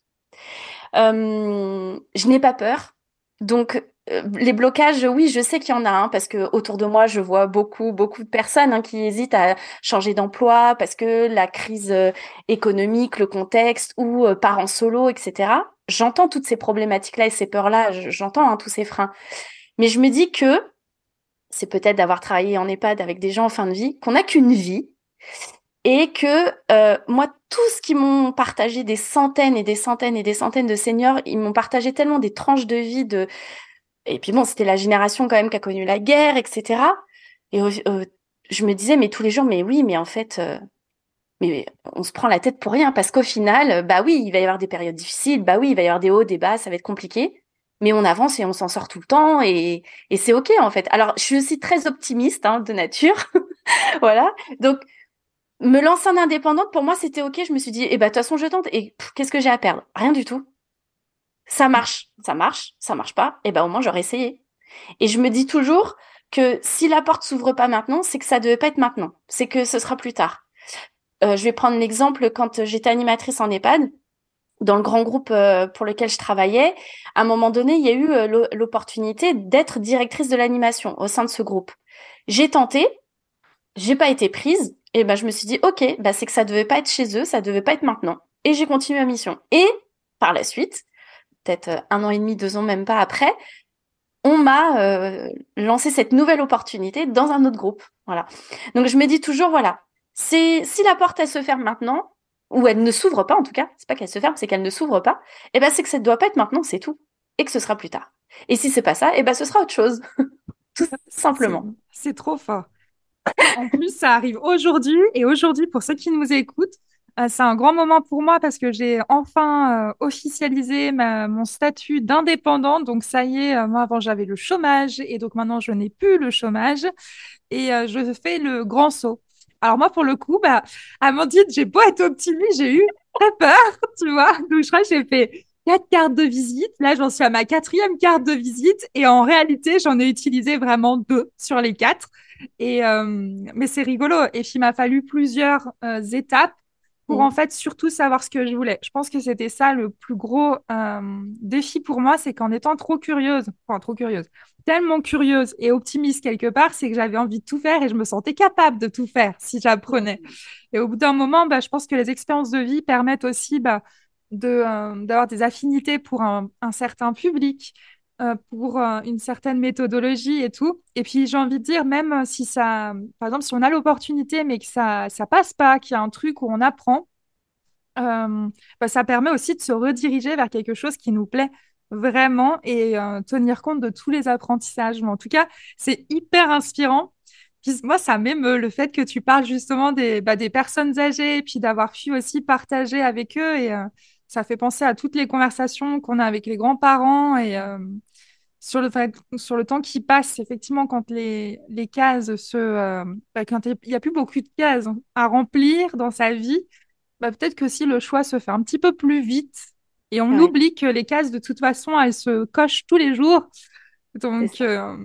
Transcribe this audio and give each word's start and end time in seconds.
je 0.93 2.27
n'ai 2.27 2.39
pas 2.39 2.53
peur. 2.53 2.93
Donc 3.41 3.81
euh, 4.09 4.23
les 4.37 4.53
blocages, 4.53 5.03
oui, 5.03 5.29
je 5.29 5.41
sais 5.41 5.59
qu'il 5.59 5.73
y 5.73 5.77
en 5.77 5.85
a, 5.85 5.91
hein, 5.91 6.09
parce 6.09 6.27
que 6.27 6.49
autour 6.53 6.77
de 6.77 6.85
moi, 6.85 7.07
je 7.07 7.19
vois 7.21 7.47
beaucoup, 7.47 7.91
beaucoup 7.91 8.23
de 8.23 8.29
personnes 8.29 8.73
hein, 8.73 8.81
qui 8.81 9.05
hésitent 9.05 9.33
à 9.33 9.55
changer 9.81 10.13
d'emploi 10.13 10.75
parce 10.75 10.95
que 10.95 11.27
la 11.27 11.47
crise 11.47 11.91
euh, 11.91 12.11
économique, 12.47 13.19
le 13.19 13.27
contexte 13.27 13.93
ou 13.97 14.25
euh, 14.25 14.35
parents 14.35 14.67
solo, 14.67 15.09
etc. 15.09 15.51
J'entends 15.87 16.27
toutes 16.27 16.47
ces 16.47 16.57
problématiques-là 16.57 17.27
et 17.27 17.29
ces 17.29 17.47
peurs-là, 17.47 17.91
j'entends 17.91 18.49
hein, 18.49 18.57
tous 18.57 18.69
ces 18.69 18.85
freins. 18.85 19.11
Mais 19.77 19.87
je 19.87 19.99
me 19.99 20.09
dis 20.09 20.31
que 20.31 20.61
c'est 21.51 21.67
peut-être 21.67 21.97
d'avoir 21.97 22.19
travaillé 22.19 22.57
en 22.57 22.67
EHPAD 22.67 23.01
avec 23.01 23.19
des 23.19 23.31
gens 23.31 23.45
en 23.45 23.49
fin 23.49 23.65
de 23.67 23.73
vie, 23.73 23.99
qu'on 23.99 24.11
n'a 24.11 24.23
qu'une 24.23 24.53
vie 24.53 24.89
et 25.85 26.11
que 26.11 27.09
moi, 27.09 27.27
tout 27.49 27.69
ce 27.75 27.81
qu'ils 27.81 27.97
m'ont 27.97 28.31
partagé, 28.31 28.83
des 28.83 28.95
centaines 28.95 29.57
et 29.57 29.63
des 29.63 29.75
centaines 29.75 30.17
et 30.17 30.23
des 30.23 30.33
centaines 30.33 30.67
de 30.67 30.75
seniors, 30.75 31.19
ils 31.25 31.37
m'ont 31.37 31.53
partagé 31.53 31.93
tellement 31.93 32.19
des 32.19 32.33
tranches 32.33 32.67
de 32.67 32.75
vie 32.75 33.05
de 33.05 33.27
et 34.05 34.19
puis 34.19 34.31
bon, 34.31 34.43
c'était 34.43 34.65
la 34.65 34.75
génération 34.75 35.27
quand 35.27 35.35
même 35.35 35.49
qui 35.49 35.57
a 35.57 35.59
connu 35.59 35.85
la 35.85 35.99
guerre, 35.99 36.37
etc. 36.37 36.81
Et 37.51 37.61
euh, 37.61 37.71
euh, 37.87 38.05
je 38.49 38.65
me 38.65 38.73
disais, 38.73 38.97
mais 38.97 39.09
tous 39.09 39.23
les 39.23 39.31
jours, 39.31 39.45
mais 39.45 39.63
oui, 39.63 39.83
mais 39.83 39.97
en 39.97 40.05
fait, 40.05 40.39
euh, 40.39 40.59
mais 41.41 41.65
on 41.93 42.03
se 42.03 42.11
prend 42.11 42.27
la 42.27 42.39
tête 42.39 42.59
pour 42.59 42.71
rien 42.71 42.91
parce 42.91 43.11
qu'au 43.11 43.23
final, 43.23 43.85
bah 43.85 44.01
oui, 44.03 44.21
il 44.25 44.31
va 44.31 44.39
y 44.39 44.43
avoir 44.43 44.57
des 44.57 44.67
périodes 44.67 44.95
difficiles, 44.95 45.43
bah 45.43 45.57
oui, 45.59 45.71
il 45.71 45.75
va 45.75 45.83
y 45.83 45.87
avoir 45.87 45.99
des 45.99 46.09
hauts, 46.11 46.23
des 46.23 46.37
bas, 46.37 46.57
ça 46.57 46.69
va 46.69 46.75
être 46.75 46.81
compliqué, 46.81 47.43
mais 47.81 47.93
on 47.93 48.03
avance 48.03 48.39
et 48.39 48.45
on 48.45 48.53
s'en 48.53 48.67
sort 48.67 48.87
tout 48.87 48.99
le 48.99 49.05
temps 49.05 49.41
et, 49.41 49.83
et 50.09 50.17
c'est 50.17 50.33
ok 50.33 50.51
en 50.59 50.71
fait. 50.71 50.87
Alors, 50.91 51.13
je 51.17 51.23
suis 51.23 51.37
aussi 51.37 51.59
très 51.59 51.87
optimiste 51.87 52.45
hein, 52.45 52.59
de 52.61 52.73
nature, 52.73 53.15
voilà. 54.01 54.33
Donc, 54.59 54.79
me 55.59 55.81
lancer 55.81 56.09
en 56.09 56.17
indépendante, 56.17 56.71
pour 56.71 56.83
moi, 56.83 56.95
c'était 56.95 57.21
ok. 57.21 57.41
Je 57.47 57.53
me 57.53 57.59
suis 57.59 57.71
dit, 57.71 57.87
eh 57.89 57.97
bah 57.97 58.07
de 58.07 58.13
toute 58.13 58.23
façon, 58.23 58.37
je 58.37 58.45
tente. 58.45 58.67
Et 58.71 58.95
qu'est-ce 59.15 59.31
que 59.31 59.39
j'ai 59.39 59.49
à 59.49 59.57
perdre? 59.57 59.83
Rien 59.95 60.11
du 60.11 60.25
tout 60.25 60.45
ça 61.49 61.67
marche, 61.67 62.09
ça 62.23 62.33
marche, 62.33 62.75
ça 62.79 62.95
marche 62.95 63.15
pas, 63.15 63.39
et 63.43 63.51
ben 63.51 63.65
au 63.65 63.67
moins 63.67 63.81
j'aurais 63.81 63.99
essayé. 63.99 64.41
Et 64.99 65.07
je 65.07 65.19
me 65.19 65.29
dis 65.29 65.47
toujours 65.47 65.97
que 66.31 66.59
si 66.61 66.87
la 66.87 67.01
porte 67.01 67.23
s'ouvre 67.23 67.53
pas 67.53 67.67
maintenant, 67.67 68.03
c'est 68.03 68.19
que 68.19 68.25
ça 68.25 68.39
devait 68.39 68.55
pas 68.55 68.67
être 68.67 68.77
maintenant, 68.77 69.11
c'est 69.27 69.47
que 69.47 69.65
ce 69.65 69.79
sera 69.79 69.97
plus 69.97 70.13
tard. 70.13 70.45
Euh, 71.23 71.35
je 71.35 71.43
vais 71.43 71.51
prendre 71.51 71.77
l'exemple 71.77 72.29
quand 72.29 72.63
j'étais 72.63 72.89
animatrice 72.89 73.41
en 73.41 73.49
EHPAD, 73.49 73.89
dans 74.61 74.75
le 74.75 74.81
grand 74.81 75.03
groupe 75.03 75.31
euh, 75.31 75.67
pour 75.67 75.85
lequel 75.85 76.09
je 76.09 76.17
travaillais, 76.17 76.75
à 77.15 77.21
un 77.21 77.23
moment 77.23 77.49
donné, 77.49 77.75
il 77.75 77.85
y 77.85 77.89
a 77.89 77.93
eu 77.93 78.11
euh, 78.11 78.47
l'opportunité 78.53 79.33
d'être 79.33 79.79
directrice 79.79 80.29
de 80.29 80.35
l'animation 80.35 80.99
au 80.99 81.07
sein 81.07 81.23
de 81.23 81.29
ce 81.29 81.41
groupe. 81.41 81.71
J'ai 82.27 82.49
tenté, 82.49 82.87
j'ai 83.75 83.95
pas 83.95 84.09
été 84.09 84.29
prise, 84.29 84.75
et 84.93 85.03
ben 85.03 85.15
je 85.15 85.25
me 85.25 85.31
suis 85.31 85.47
dit 85.47 85.59
ok, 85.61 85.95
bah 85.99 86.13
c'est 86.13 86.25
que 86.25 86.31
ça 86.31 86.45
devait 86.45 86.65
pas 86.65 86.79
être 86.79 86.89
chez 86.89 87.17
eux, 87.17 87.25
ça 87.25 87.41
devait 87.41 87.61
pas 87.61 87.73
être 87.73 87.83
maintenant, 87.83 88.17
et 88.43 88.53
j'ai 88.53 88.65
continué 88.65 88.99
ma 88.99 89.05
mission. 89.05 89.39
Et 89.51 89.65
par 90.19 90.33
la 90.33 90.43
suite, 90.43 90.83
peut-être 91.43 91.67
euh, 91.69 91.81
un 91.89 92.03
an 92.03 92.09
et 92.09 92.19
demi, 92.19 92.35
deux 92.35 92.57
ans, 92.57 92.61
même 92.61 92.85
pas 92.85 92.99
après, 92.99 93.33
on 94.23 94.37
m'a 94.37 94.81
euh, 94.81 95.29
lancé 95.55 95.89
cette 95.89 96.11
nouvelle 96.11 96.41
opportunité 96.41 97.05
dans 97.05 97.31
un 97.31 97.45
autre 97.45 97.57
groupe. 97.57 97.83
Voilà. 98.05 98.27
Donc 98.75 98.87
je 98.87 98.97
me 98.97 99.05
dis 99.05 99.21
toujours, 99.21 99.49
voilà, 99.49 99.81
c'est 100.13 100.63
si 100.65 100.83
la 100.83 100.95
porte 100.95 101.19
elle 101.19 101.27
se 101.27 101.41
ferme 101.41 101.63
maintenant, 101.63 102.11
ou 102.49 102.67
elle 102.67 102.83
ne 102.83 102.91
s'ouvre 102.91 103.23
pas 103.23 103.35
en 103.35 103.43
tout 103.43 103.51
cas, 103.51 103.69
c'est 103.77 103.87
pas 103.87 103.95
qu'elle 103.95 104.09
se 104.09 104.19
ferme, 104.19 104.35
c'est 104.35 104.47
qu'elle 104.47 104.61
ne 104.61 104.69
s'ouvre 104.69 104.99
pas, 104.99 105.21
et 105.45 105.49
eh 105.55 105.59
ben 105.59 105.69
c'est 105.69 105.83
que 105.83 105.89
ça 105.89 105.99
ne 105.99 106.03
doit 106.03 106.17
pas 106.17 106.27
être 106.27 106.35
maintenant, 106.35 106.63
c'est 106.63 106.79
tout, 106.79 106.99
et 107.37 107.45
que 107.45 107.51
ce 107.51 107.59
sera 107.59 107.75
plus 107.75 107.89
tard. 107.89 108.11
Et 108.47 108.55
si 108.55 108.69
c'est 108.69 108.81
pas 108.81 108.95
ça, 108.95 109.15
et 109.15 109.19
eh 109.19 109.23
ben 109.23 109.33
ce 109.33 109.45
sera 109.45 109.61
autre 109.61 109.73
chose, 109.73 110.01
tout 110.75 110.87
simplement. 111.09 111.65
C'est 111.91 112.15
trop 112.15 112.37
fort. 112.37 112.65
En 113.57 113.69
plus, 113.69 113.95
ça 113.95 114.13
arrive 114.15 114.37
aujourd'hui, 114.41 114.99
et 115.13 115.25
aujourd'hui, 115.25 115.67
pour 115.67 115.83
ceux 115.83 115.95
qui 115.95 116.11
nous 116.11 116.31
écoutent, 116.31 116.75
ah, 117.15 117.27
c'est 117.27 117.43
un 117.43 117.55
grand 117.55 117.73
moment 117.73 118.01
pour 118.01 118.21
moi 118.21 118.39
parce 118.39 118.57
que 118.57 118.71
j'ai 118.71 119.01
enfin 119.09 119.89
euh, 119.89 119.93
officialisé 119.99 120.93
mon 120.93 121.43
statut 121.43 121.99
d'indépendante. 121.99 122.85
Donc 122.85 123.03
ça 123.03 123.25
y 123.25 123.37
est, 123.37 123.57
euh, 123.57 123.67
moi 123.67 123.81
avant 123.81 123.99
j'avais 123.99 124.23
le 124.23 124.37
chômage 124.37 125.01
et 125.01 125.17
donc 125.17 125.35
maintenant 125.35 125.59
je 125.59 125.73
n'ai 125.73 125.89
plus 125.89 126.17
le 126.17 126.31
chômage 126.31 126.87
et 127.51 127.73
euh, 127.73 127.87
je 127.87 128.13
fais 128.13 128.39
le 128.39 128.63
grand 128.63 128.89
saut. 128.89 129.21
Alors 129.61 129.77
moi 129.77 129.89
pour 129.91 130.05
le 130.05 130.15
coup, 130.15 130.39
bah 130.41 130.63
Amandine, 131.01 131.43
j'ai 131.49 131.65
beau 131.65 131.81
être 131.81 131.99
optimiste, 132.01 132.57
j'ai 132.59 132.73
eu 132.75 132.87
très 133.13 133.31
peur, 133.37 133.57
tu 133.99 134.09
vois. 134.11 134.37
Donc 134.49 134.63
je 134.63 134.67
crois 134.67 134.81
que 134.81 134.87
j'ai 134.87 135.03
fait 135.03 135.45
quatre 135.71 135.87
cartes 135.89 136.15
de 136.15 136.23
visite. 136.23 136.73
Là 136.79 136.95
j'en 136.95 137.09
suis 137.09 137.23
à 137.23 137.29
ma 137.29 137.45
quatrième 137.45 137.97
carte 137.97 138.23
de 138.23 138.33
visite 138.33 138.89
et 138.95 139.05
en 139.05 139.23
réalité 139.23 139.77
j'en 139.79 139.99
ai 139.99 140.09
utilisé 140.09 140.57
vraiment 140.57 140.97
deux 140.97 141.31
sur 141.37 141.61
les 141.61 141.73
quatre. 141.73 142.09
Et 142.57 142.81
mais 143.53 143.67
c'est 143.67 143.83
rigolo. 143.83 144.15
Et 144.33 144.41
puis 144.41 144.53
il 144.55 144.59
m'a 144.59 144.73
fallu 144.73 145.03
plusieurs 145.03 145.71
étapes 146.13 146.53
pour 147.09 147.21
mm. 147.21 147.25
en 147.25 147.31
fait 147.31 147.51
surtout 147.51 147.89
savoir 147.89 148.23
ce 148.23 148.29
que 148.29 148.45
je 148.45 148.55
voulais. 148.55 148.79
Je 148.83 148.91
pense 148.91 149.09
que 149.09 149.19
c'était 149.19 149.49
ça 149.49 149.73
le 149.73 149.89
plus 149.89 150.15
gros 150.15 150.55
euh, 150.71 151.01
défi 151.41 151.79
pour 151.79 151.99
moi, 151.99 152.17
c'est 152.17 152.33
qu'en 152.33 152.51
étant 152.51 152.75
trop 152.75 152.99
curieuse, 152.99 153.47
enfin 153.67 153.79
trop 153.79 153.95
curieuse, 153.95 154.27
tellement 154.63 155.01
curieuse 155.01 155.55
et 155.57 155.71
optimiste 155.71 156.23
quelque 156.23 156.49
part, 156.49 156.73
c'est 156.73 156.87
que 156.87 156.95
j'avais 156.95 157.17
envie 157.17 157.39
de 157.39 157.45
tout 157.45 157.59
faire 157.59 157.81
et 157.81 157.89
je 157.89 157.95
me 157.95 158.05
sentais 158.05 158.35
capable 158.35 158.77
de 158.77 158.87
tout 158.87 159.07
faire 159.07 159.33
si 159.39 159.59
j'apprenais. 159.59 160.21
Et 160.71 160.79
au 160.79 160.87
bout 160.87 160.97
d'un 160.97 161.13
moment, 161.13 161.47
bah, 161.47 161.59
je 161.59 161.67
pense 161.67 161.87
que 161.87 161.95
les 161.95 162.11
expériences 162.11 162.51
de 162.51 162.59
vie 162.59 162.83
permettent 162.83 163.25
aussi 163.25 163.59
bah, 163.59 163.81
euh, 164.33 165.05
d'avoir 165.05 165.27
des 165.27 165.41
affinités 165.41 165.97
pour 165.99 166.21
un, 166.21 166.51
un 166.61 166.71
certain 166.71 167.13
public, 167.13 167.73
euh, 168.21 168.35
pour 168.49 168.77
euh, 168.79 169.01
une 169.01 169.17
certaine 169.19 169.59
méthodologie 169.59 170.43
et 170.43 170.51
tout. 170.51 170.81
Et 170.95 171.03
puis 171.03 171.25
j'ai 171.27 171.37
envie 171.37 171.59
de 171.59 171.63
dire, 171.63 171.83
même 171.85 172.25
si 172.25 172.45
ça, 172.45 172.93
par 173.19 173.27
exemple, 173.27 173.43
si 173.43 173.53
on 173.55 173.61
a 173.63 173.69
l'opportunité 173.69 174.43
mais 174.43 174.59
que 174.59 174.65
ça 174.65 175.07
ça 175.09 175.25
passe 175.25 175.53
pas, 175.53 175.79
qu'il 175.79 175.95
y 175.95 175.97
a 175.97 176.01
un 176.01 176.09
truc 176.09 176.41
où 176.41 176.51
on 176.51 176.61
apprend, 176.61 177.07
bah, 177.95 178.87
ça 178.87 179.03
permet 179.03 179.31
aussi 179.31 179.55
de 179.55 179.61
se 179.61 179.71
rediriger 179.71 180.35
vers 180.35 180.49
quelque 180.49 180.73
chose 180.73 180.97
qui 180.97 181.11
nous 181.11 181.25
plaît 181.25 181.49
vraiment 181.91 182.59
et 182.63 182.95
tenir 183.27 183.61
compte 183.61 183.81
de 183.81 183.89
tous 183.89 184.11
les 184.11 184.27
apprentissages. 184.27 185.01
Mais 185.01 185.09
en 185.09 185.17
tout 185.17 185.29
cas, 185.29 185.47
c'est 185.77 186.05
hyper 186.09 186.51
inspirant. 186.51 187.13
Puis 187.63 187.79
moi, 187.83 187.97
ça 187.97 188.17
m'émeut 188.17 188.57
le 188.57 188.69
fait 188.69 188.91
que 188.93 189.01
tu 189.01 189.21
parles 189.21 189.45
justement 189.45 189.91
des, 189.91 190.21
bah, 190.21 190.35
des 190.35 190.49
personnes 190.49 190.97
âgées 190.99 191.41
puis 191.43 191.59
d'avoir 191.59 191.91
pu 191.91 192.15
aussi 192.15 192.41
partager 192.41 193.01
avec 193.01 193.37
eux. 193.37 193.57
Et 193.57 193.73
ça 194.29 194.45
fait 194.45 194.55
penser 194.55 194.85
à 194.85 194.95
toutes 194.95 195.15
les 195.15 195.27
conversations 195.27 195.99
qu'on 195.99 196.19
a 196.19 196.23
avec 196.23 196.45
les 196.45 196.55
grands-parents 196.55 197.35
et, 197.35 197.57
sur 198.59 198.81
le, 198.81 198.89
sur 199.37 199.55
le 199.55 199.63
temps 199.63 199.81
qui 199.81 200.01
passe, 200.01 200.39
effectivement, 200.39 200.85
quand 200.85 201.09
les, 201.09 201.59
les 201.69 201.87
cases 201.87 202.35
se. 202.35 202.57
Euh, 202.57 203.05
bah, 203.33 203.45
quand 203.45 203.65
il 203.65 203.77
n'y 203.87 203.95
a 203.95 203.99
plus 203.99 204.11
beaucoup 204.11 204.41
de 204.41 204.49
cases 204.57 204.87
à 205.15 205.27
remplir 205.27 205.95
dans 205.95 206.11
sa 206.11 206.33
vie, 206.33 206.59
bah, 207.19 207.31
peut-être 207.31 207.55
que 207.55 207.67
si 207.67 207.85
le 207.85 207.99
choix 207.99 208.23
se 208.23 208.39
fait 208.39 208.51
un 208.51 208.61
petit 208.61 208.79
peu 208.79 208.93
plus 208.93 209.21
vite 209.21 209.73
et 210.11 210.21
on 210.21 210.37
oublie 210.39 210.73
que 210.73 210.87
les 210.87 211.05
cases, 211.05 211.31
de 211.31 211.39
toute 211.39 211.59
façon, 211.59 211.99
elles 211.99 212.13
se 212.13 212.45
cochent 212.45 212.85
tous 212.87 212.97
les 212.97 213.15
jours. 213.15 213.47
Donc, 214.15 214.49
c'est 214.55 214.67
euh, 214.67 214.97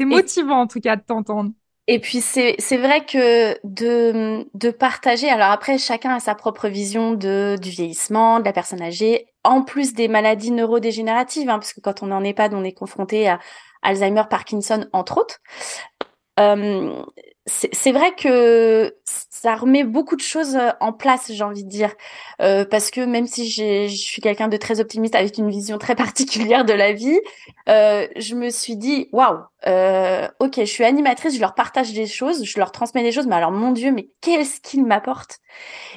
motivant, 0.00 0.60
en 0.60 0.66
tout 0.66 0.80
cas, 0.80 0.96
de 0.96 1.02
t'entendre. 1.02 1.52
Et 1.88 2.00
puis 2.00 2.20
c'est 2.20 2.76
vrai 2.76 3.04
que 3.04 3.58
de 3.64 4.48
de 4.54 4.70
partager. 4.70 5.28
Alors 5.28 5.50
après, 5.50 5.78
chacun 5.78 6.16
a 6.16 6.20
sa 6.20 6.34
propre 6.34 6.68
vision 6.68 7.12
de 7.12 7.56
du 7.60 7.70
vieillissement, 7.70 8.40
de 8.40 8.44
la 8.44 8.52
personne 8.52 8.82
âgée, 8.82 9.28
en 9.44 9.62
plus 9.62 9.94
des 9.94 10.08
maladies 10.08 10.50
neurodégénératives, 10.50 11.48
hein, 11.48 11.58
parce 11.58 11.72
que 11.72 11.80
quand 11.80 12.02
on 12.02 12.10
est 12.10 12.14
en 12.14 12.24
EHPAD, 12.24 12.54
on 12.54 12.64
est 12.64 12.72
confronté 12.72 13.28
à 13.28 13.38
Alzheimer, 13.82 14.24
Parkinson, 14.28 14.86
entre 14.92 15.18
autres. 15.18 15.38
Euh, 16.40 17.02
c'est 17.46 17.92
vrai 17.92 18.12
que 18.16 18.96
ça 19.06 19.54
remet 19.54 19.84
beaucoup 19.84 20.16
de 20.16 20.20
choses 20.20 20.56
euh, 20.56 20.70
en 20.80 20.92
place, 20.92 21.30
j'ai 21.30 21.44
envie 21.44 21.62
de 21.62 21.68
dire, 21.68 21.94
euh, 22.42 22.64
parce 22.64 22.90
que 22.90 23.00
même 23.00 23.28
si 23.28 23.48
je 23.48 23.86
suis 23.86 24.20
quelqu'un 24.20 24.48
de 24.48 24.56
très 24.56 24.80
optimiste 24.80 25.14
avec 25.14 25.38
une 25.38 25.48
vision 25.48 25.78
très 25.78 25.94
particulière 25.96 26.64
de 26.64 26.72
la 26.72 26.92
vie, 26.92 27.20
euh, 27.68 28.08
je 28.16 28.34
me 28.34 28.50
suis 28.50 28.76
dit 28.76 29.08
waouh, 29.12 29.38
euh, 29.68 30.26
ok, 30.40 30.54
je 30.58 30.64
suis 30.64 30.84
animatrice, 30.84 31.36
je 31.36 31.40
leur 31.40 31.54
partage 31.54 31.92
des 31.92 32.06
choses, 32.06 32.44
je 32.44 32.58
leur 32.58 32.72
transmets 32.72 33.04
des 33.04 33.12
choses, 33.12 33.28
mais 33.28 33.36
alors 33.36 33.52
mon 33.52 33.70
Dieu, 33.70 33.92
mais 33.92 34.08
qu'est-ce 34.20 34.60
qu'ils 34.60 34.84
m'apportent? 34.84 35.38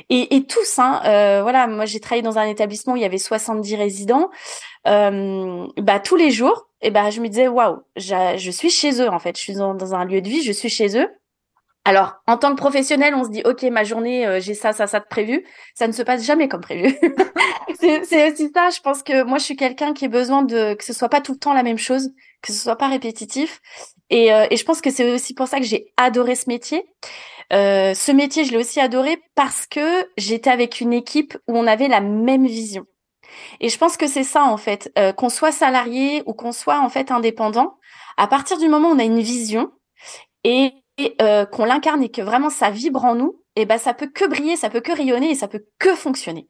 Et, 0.09 0.35
et, 0.35 0.45
tous, 0.45 0.77
hein, 0.77 1.01
euh, 1.05 1.41
voilà, 1.41 1.65
moi 1.65 1.85
j'ai 1.85 1.99
travaillé 1.99 2.21
dans 2.21 2.37
un 2.37 2.47
établissement 2.47 2.93
où 2.93 2.97
il 2.97 3.01
y 3.01 3.05
avait 3.05 3.17
70 3.17 3.75
résidents, 3.75 4.29
bah 4.85 5.99
tous 6.03 6.15
les 6.15 6.29
jours, 6.29 6.67
et 6.81 6.91
bah 6.91 7.09
je 7.09 7.21
me 7.21 7.27
disais 7.27 7.47
waouh, 7.47 7.79
je 7.95 8.51
suis 8.51 8.69
chez 8.69 9.01
eux 9.01 9.09
en 9.09 9.19
fait, 9.19 9.35
je 9.35 9.41
suis 9.41 9.55
dans, 9.55 9.73
dans 9.73 9.95
un 9.95 10.05
lieu 10.05 10.21
de 10.21 10.29
vie, 10.29 10.43
je 10.43 10.51
suis 10.51 10.69
chez 10.69 10.97
eux 10.97 11.09
alors, 11.85 12.15
en 12.27 12.37
tant 12.37 12.51
que 12.51 12.57
professionnel, 12.57 13.15
on 13.15 13.23
se 13.23 13.29
dit, 13.29 13.41
OK, 13.45 13.63
ma 13.63 13.83
journée, 13.83 14.27
euh, 14.27 14.39
j'ai 14.39 14.53
ça, 14.53 14.73
ça, 14.73 14.85
ça 14.85 14.99
de 14.99 15.05
prévu. 15.09 15.45
Ça 15.73 15.87
ne 15.87 15.93
se 15.93 16.03
passe 16.03 16.23
jamais 16.23 16.47
comme 16.47 16.61
prévu. 16.61 16.95
c'est 17.79 18.31
aussi 18.31 18.51
ça. 18.53 18.69
Je 18.69 18.81
pense 18.81 19.01
que 19.01 19.23
moi, 19.23 19.37
je 19.37 19.45
suis 19.45 19.55
quelqu'un 19.55 19.93
qui 19.93 20.05
a 20.05 20.07
besoin 20.09 20.43
de 20.43 20.73
que 20.73 20.83
ce 20.83 20.93
soit 20.93 21.09
pas 21.09 21.21
tout 21.21 21.33
le 21.33 21.39
temps 21.39 21.53
la 21.53 21.63
même 21.63 21.77
chose, 21.77 22.11
que 22.41 22.51
ce 22.51 22.59
soit 22.59 22.75
pas 22.75 22.89
répétitif. 22.89 23.61
Et, 24.09 24.33
euh, 24.33 24.45
je 24.51 24.63
pense 24.63 24.81
que 24.81 24.91
c'est 24.91 25.11
aussi 25.11 25.33
pour 25.33 25.47
ça 25.47 25.59
que 25.59 25.65
j'ai 25.65 25.93
adoré 25.97 26.35
ce 26.35 26.49
métier. 26.49 26.83
Euh, 27.53 27.93
ce 27.93 28.11
métier, 28.11 28.43
je 28.43 28.51
l'ai 28.51 28.57
aussi 28.57 28.79
adoré 28.79 29.21
parce 29.35 29.65
que 29.65 30.07
j'étais 30.17 30.51
avec 30.51 30.81
une 30.81 30.93
équipe 30.93 31.37
où 31.47 31.57
on 31.57 31.65
avait 31.65 31.87
la 31.87 32.01
même 32.01 32.45
vision. 32.45 32.85
Et 33.61 33.69
je 33.69 33.77
pense 33.77 33.95
que 33.95 34.07
c'est 34.07 34.23
ça 34.23 34.43
en 34.43 34.57
fait, 34.57 34.91
qu'on 35.15 35.29
soit 35.29 35.51
salarié 35.51 36.23
ou 36.25 36.33
qu'on 36.33 36.51
soit 36.51 36.79
en 36.79 36.89
fait 36.89 37.11
indépendant. 37.11 37.77
À 38.17 38.27
partir 38.27 38.57
du 38.57 38.67
moment 38.67 38.89
où 38.89 38.95
on 38.95 38.99
a 38.99 39.03
une 39.03 39.21
vision 39.21 39.71
et 40.43 40.73
euh, 41.21 41.45
qu'on 41.45 41.65
l'incarne 41.65 42.03
et 42.03 42.09
que 42.09 42.21
vraiment 42.21 42.49
ça 42.49 42.69
vibre 42.69 43.05
en 43.05 43.15
nous, 43.15 43.41
et 43.55 43.65
ben 43.65 43.77
ça 43.77 43.93
peut 43.93 44.07
que 44.07 44.25
briller, 44.25 44.55
ça 44.55 44.69
peut 44.69 44.81
que 44.81 44.91
rayonner 44.91 45.31
et 45.31 45.35
ça 45.35 45.47
peut 45.47 45.65
que 45.79 45.95
fonctionner. 45.95 46.47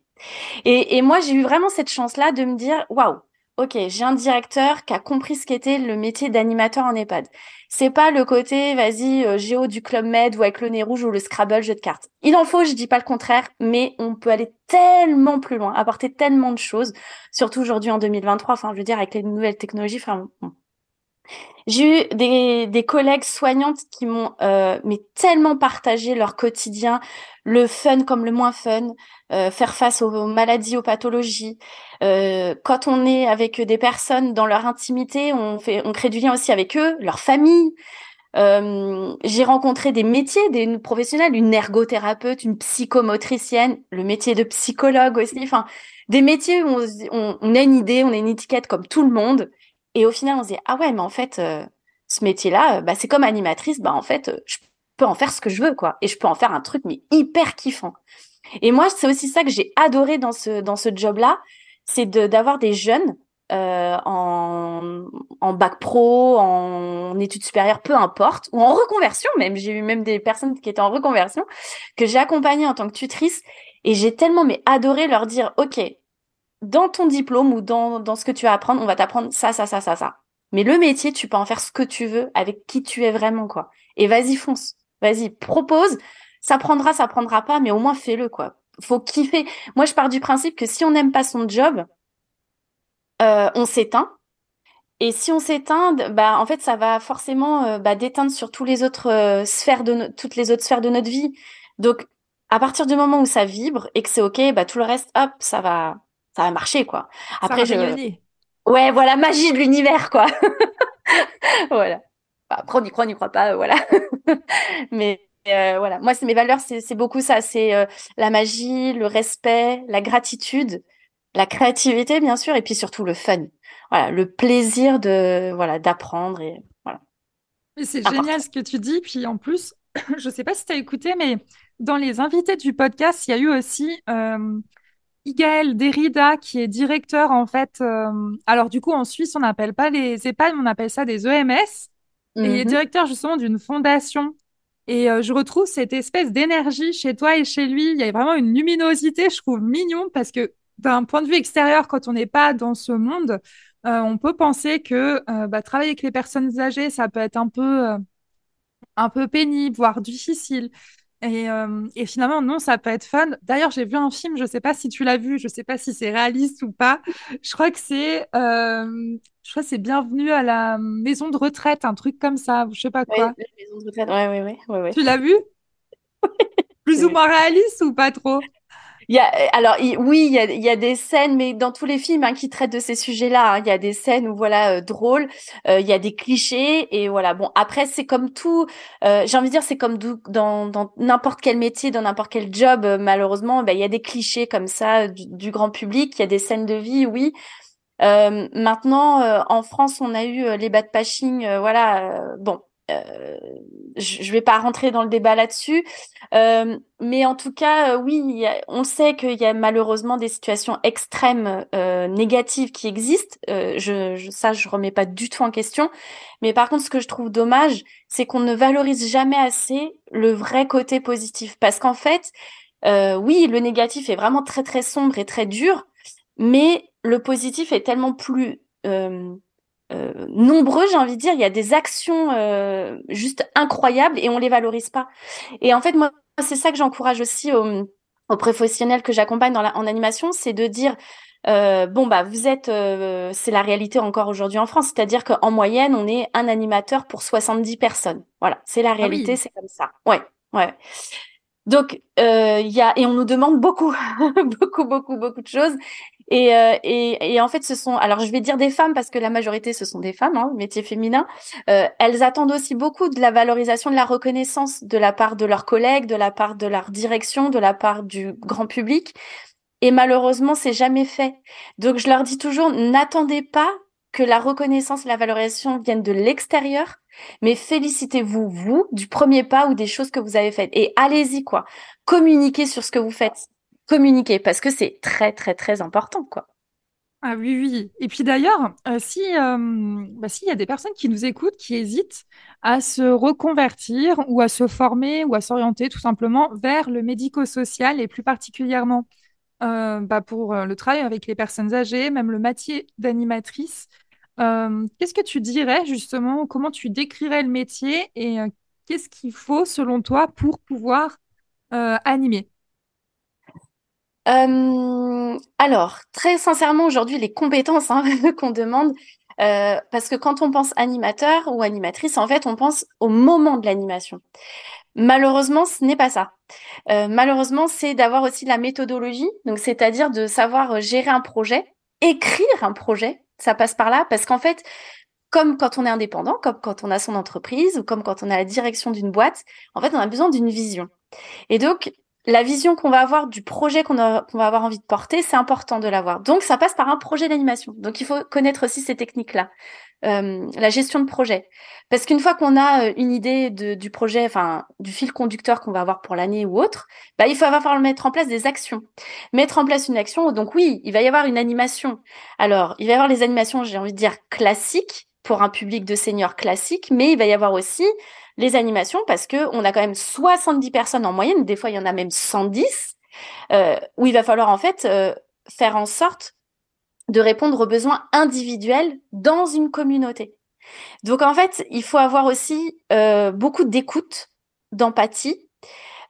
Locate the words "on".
14.00-14.16, 32.88-33.06, 35.32-35.60, 35.86-35.92, 46.70-46.86, 47.12-47.38, 47.42-47.56, 48.04-48.12, 50.40-50.44, 78.82-78.86, 90.86-90.92, 93.56-93.66, 95.32-95.40, 112.80-112.86, 113.04-113.08, 139.36-139.40, 140.58-140.66, 152.08-152.14, 154.00-154.18, 200.02-200.14, 208.68-208.84, 234.30-234.38, 245.96-246.06, 253.06-253.14, 320.42-320.52, 322.46-322.56, 335.78-335.86, 336.84-336.92, 338.24-338.30, 339.94-340.00, 369.56-369.64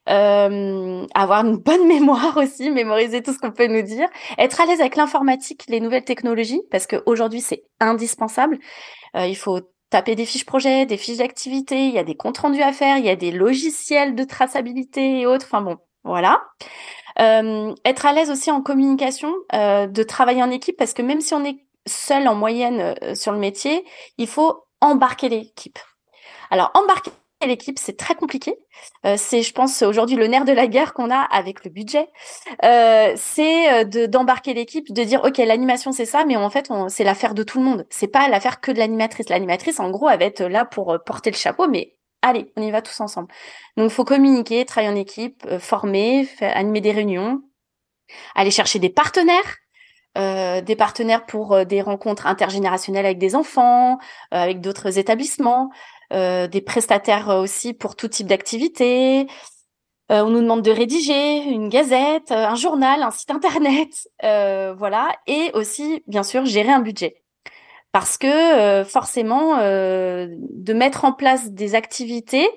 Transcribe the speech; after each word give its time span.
euh, 0.09 1.05
avoir 1.15 1.45
une 1.45 1.57
bonne 1.57 1.87
mémoire 1.95 2.37
aussi, 2.37 2.69
mémoriser 2.69 3.23
tout 3.23 3.33
ce 3.33 3.39
qu'on 3.39 3.51
peut 3.51 3.67
nous 3.67 3.81
dire, 3.81 4.07
être 4.37 4.61
à 4.61 4.65
l'aise 4.65 4.81
avec 4.81 4.95
l'informatique, 4.95 5.65
les 5.67 5.79
nouvelles 5.79 6.05
technologies, 6.05 6.61
parce 6.69 6.85
qu'aujourd'hui 6.85 7.41
c'est 7.41 7.63
indispensable. 7.79 8.59
Euh, 9.15 9.25
il 9.25 9.37
faut 9.37 9.61
taper 9.89 10.15
des 10.15 10.25
fiches 10.25 10.45
projets, 10.45 10.85
des 10.85 10.97
fiches 10.97 11.17
d'activité, 11.17 11.87
il 11.87 11.93
y 11.93 11.97
a 11.97 12.03
des 12.03 12.15
comptes 12.15 12.37
rendus 12.37 12.61
à 12.61 12.73
faire, 12.73 12.97
il 12.97 13.05
y 13.05 13.09
a 13.09 13.15
des 13.15 13.31
logiciels 13.31 14.15
de 14.15 14.23
traçabilité 14.23 15.21
et 15.21 15.25
autres. 15.25 15.45
Enfin 15.47 15.61
bon, 15.61 15.77
voilà. 16.03 16.43
Euh, 17.19 17.73
être 17.85 18.05
à 18.05 18.13
l'aise 18.13 18.29
aussi 18.29 18.51
en 18.51 18.61
communication, 18.61 19.33
euh, 19.53 19.87
de 19.87 20.03
travailler 20.03 20.43
en 20.43 20.51
équipe, 20.51 20.77
parce 20.77 20.93
que 20.93 21.01
même 21.01 21.21
si 21.21 21.33
on 21.33 21.43
est 21.43 21.57
seul 21.87 22.27
en 22.27 22.35
moyenne 22.35 22.95
euh, 23.03 23.15
sur 23.15 23.31
le 23.31 23.39
métier, 23.39 23.83
il 24.17 24.27
faut 24.27 24.63
embarquer 24.79 25.27
l'équipe. 25.29 25.79
Alors 26.49 26.71
embarquer 26.73 27.11
l'équipe, 27.47 27.79
c'est 27.79 27.97
très 27.97 28.15
compliqué. 28.15 28.57
Euh, 29.05 29.15
c'est, 29.17 29.43
je 29.43 29.53
pense, 29.53 29.81
aujourd'hui 29.81 30.15
le 30.15 30.27
nerf 30.27 30.45
de 30.45 30.51
la 30.51 30.67
guerre 30.67 30.93
qu'on 30.93 31.09
a 31.09 31.19
avec 31.19 31.63
le 31.63 31.71
budget. 31.71 32.09
Euh, 32.63 33.13
c'est 33.15 33.71
euh, 33.71 33.83
de, 33.85 34.05
d'embarquer 34.05 34.53
l'équipe, 34.53 34.91
de 34.91 35.03
dire 35.03 35.23
ok, 35.23 35.37
l'animation 35.37 35.91
c'est 35.91 36.05
ça, 36.05 36.25
mais 36.25 36.35
en 36.35 36.49
fait, 36.49 36.69
c'est 36.89 37.03
l'affaire 37.03 37.33
de 37.33 37.43
tout 37.43 37.59
le 37.59 37.65
monde. 37.65 37.85
C'est 37.89 38.07
pas 38.07 38.27
l'affaire 38.27 38.59
que 38.59 38.71
de 38.71 38.79
l'animatrice. 38.79 39.29
L'animatrice, 39.29 39.79
en 39.79 39.89
gros, 39.89 40.09
elle 40.09 40.19
va 40.19 40.25
être 40.25 40.43
là 40.43 40.65
pour 40.65 40.97
porter 41.05 41.31
le 41.31 41.37
chapeau, 41.37 41.67
mais 41.67 41.95
allez, 42.21 42.51
on 42.57 42.61
y 42.61 42.71
va 42.71 42.81
tous 42.81 42.99
ensemble. 42.99 43.29
Donc, 43.77 43.89
faut 43.91 44.05
communiquer, 44.05 44.65
travailler 44.65 44.93
en 44.93 44.99
équipe, 44.99 45.47
former, 45.59 46.27
animer 46.41 46.81
des 46.81 46.91
réunions, 46.91 47.41
aller 48.35 48.51
chercher 48.51 48.79
des 48.79 48.89
partenaires. 48.89 49.57
des 50.15 50.75
partenaires 50.75 51.25
pour 51.25 51.65
des 51.65 51.81
rencontres 51.81 52.27
intergénérationnelles 52.27 53.05
avec 53.05 53.19
des 53.19 53.35
enfants, 53.35 53.99
avec 54.31 54.59
d'autres 54.59 54.97
établissements, 54.97 55.69
euh, 55.69 55.98
des 56.11 56.61
prestataires 56.61 57.29
euh, 57.29 57.41
aussi 57.41 57.73
pour 57.73 57.95
tout 57.95 58.07
type 58.07 58.27
d'activité. 58.27 59.27
Euh, 60.11 60.23
on 60.23 60.29
nous 60.29 60.41
demande 60.41 60.63
de 60.63 60.71
rédiger 60.71 61.43
une 61.43 61.69
gazette, 61.69 62.31
un 62.31 62.55
journal, 62.55 63.03
un 63.03 63.11
site 63.11 63.31
internet, 63.31 64.09
voilà, 64.77 65.09
et 65.27 65.51
aussi 65.53 66.03
bien 66.07 66.23
sûr 66.23 66.45
gérer 66.45 66.71
un 66.71 66.81
budget. 66.81 67.21
Parce 67.91 68.17
que 68.17 68.83
forcément 68.83 69.57
de 69.57 70.73
mettre 70.73 71.05
en 71.05 71.13
place 71.13 71.51
des 71.51 71.73
activités 71.73 72.47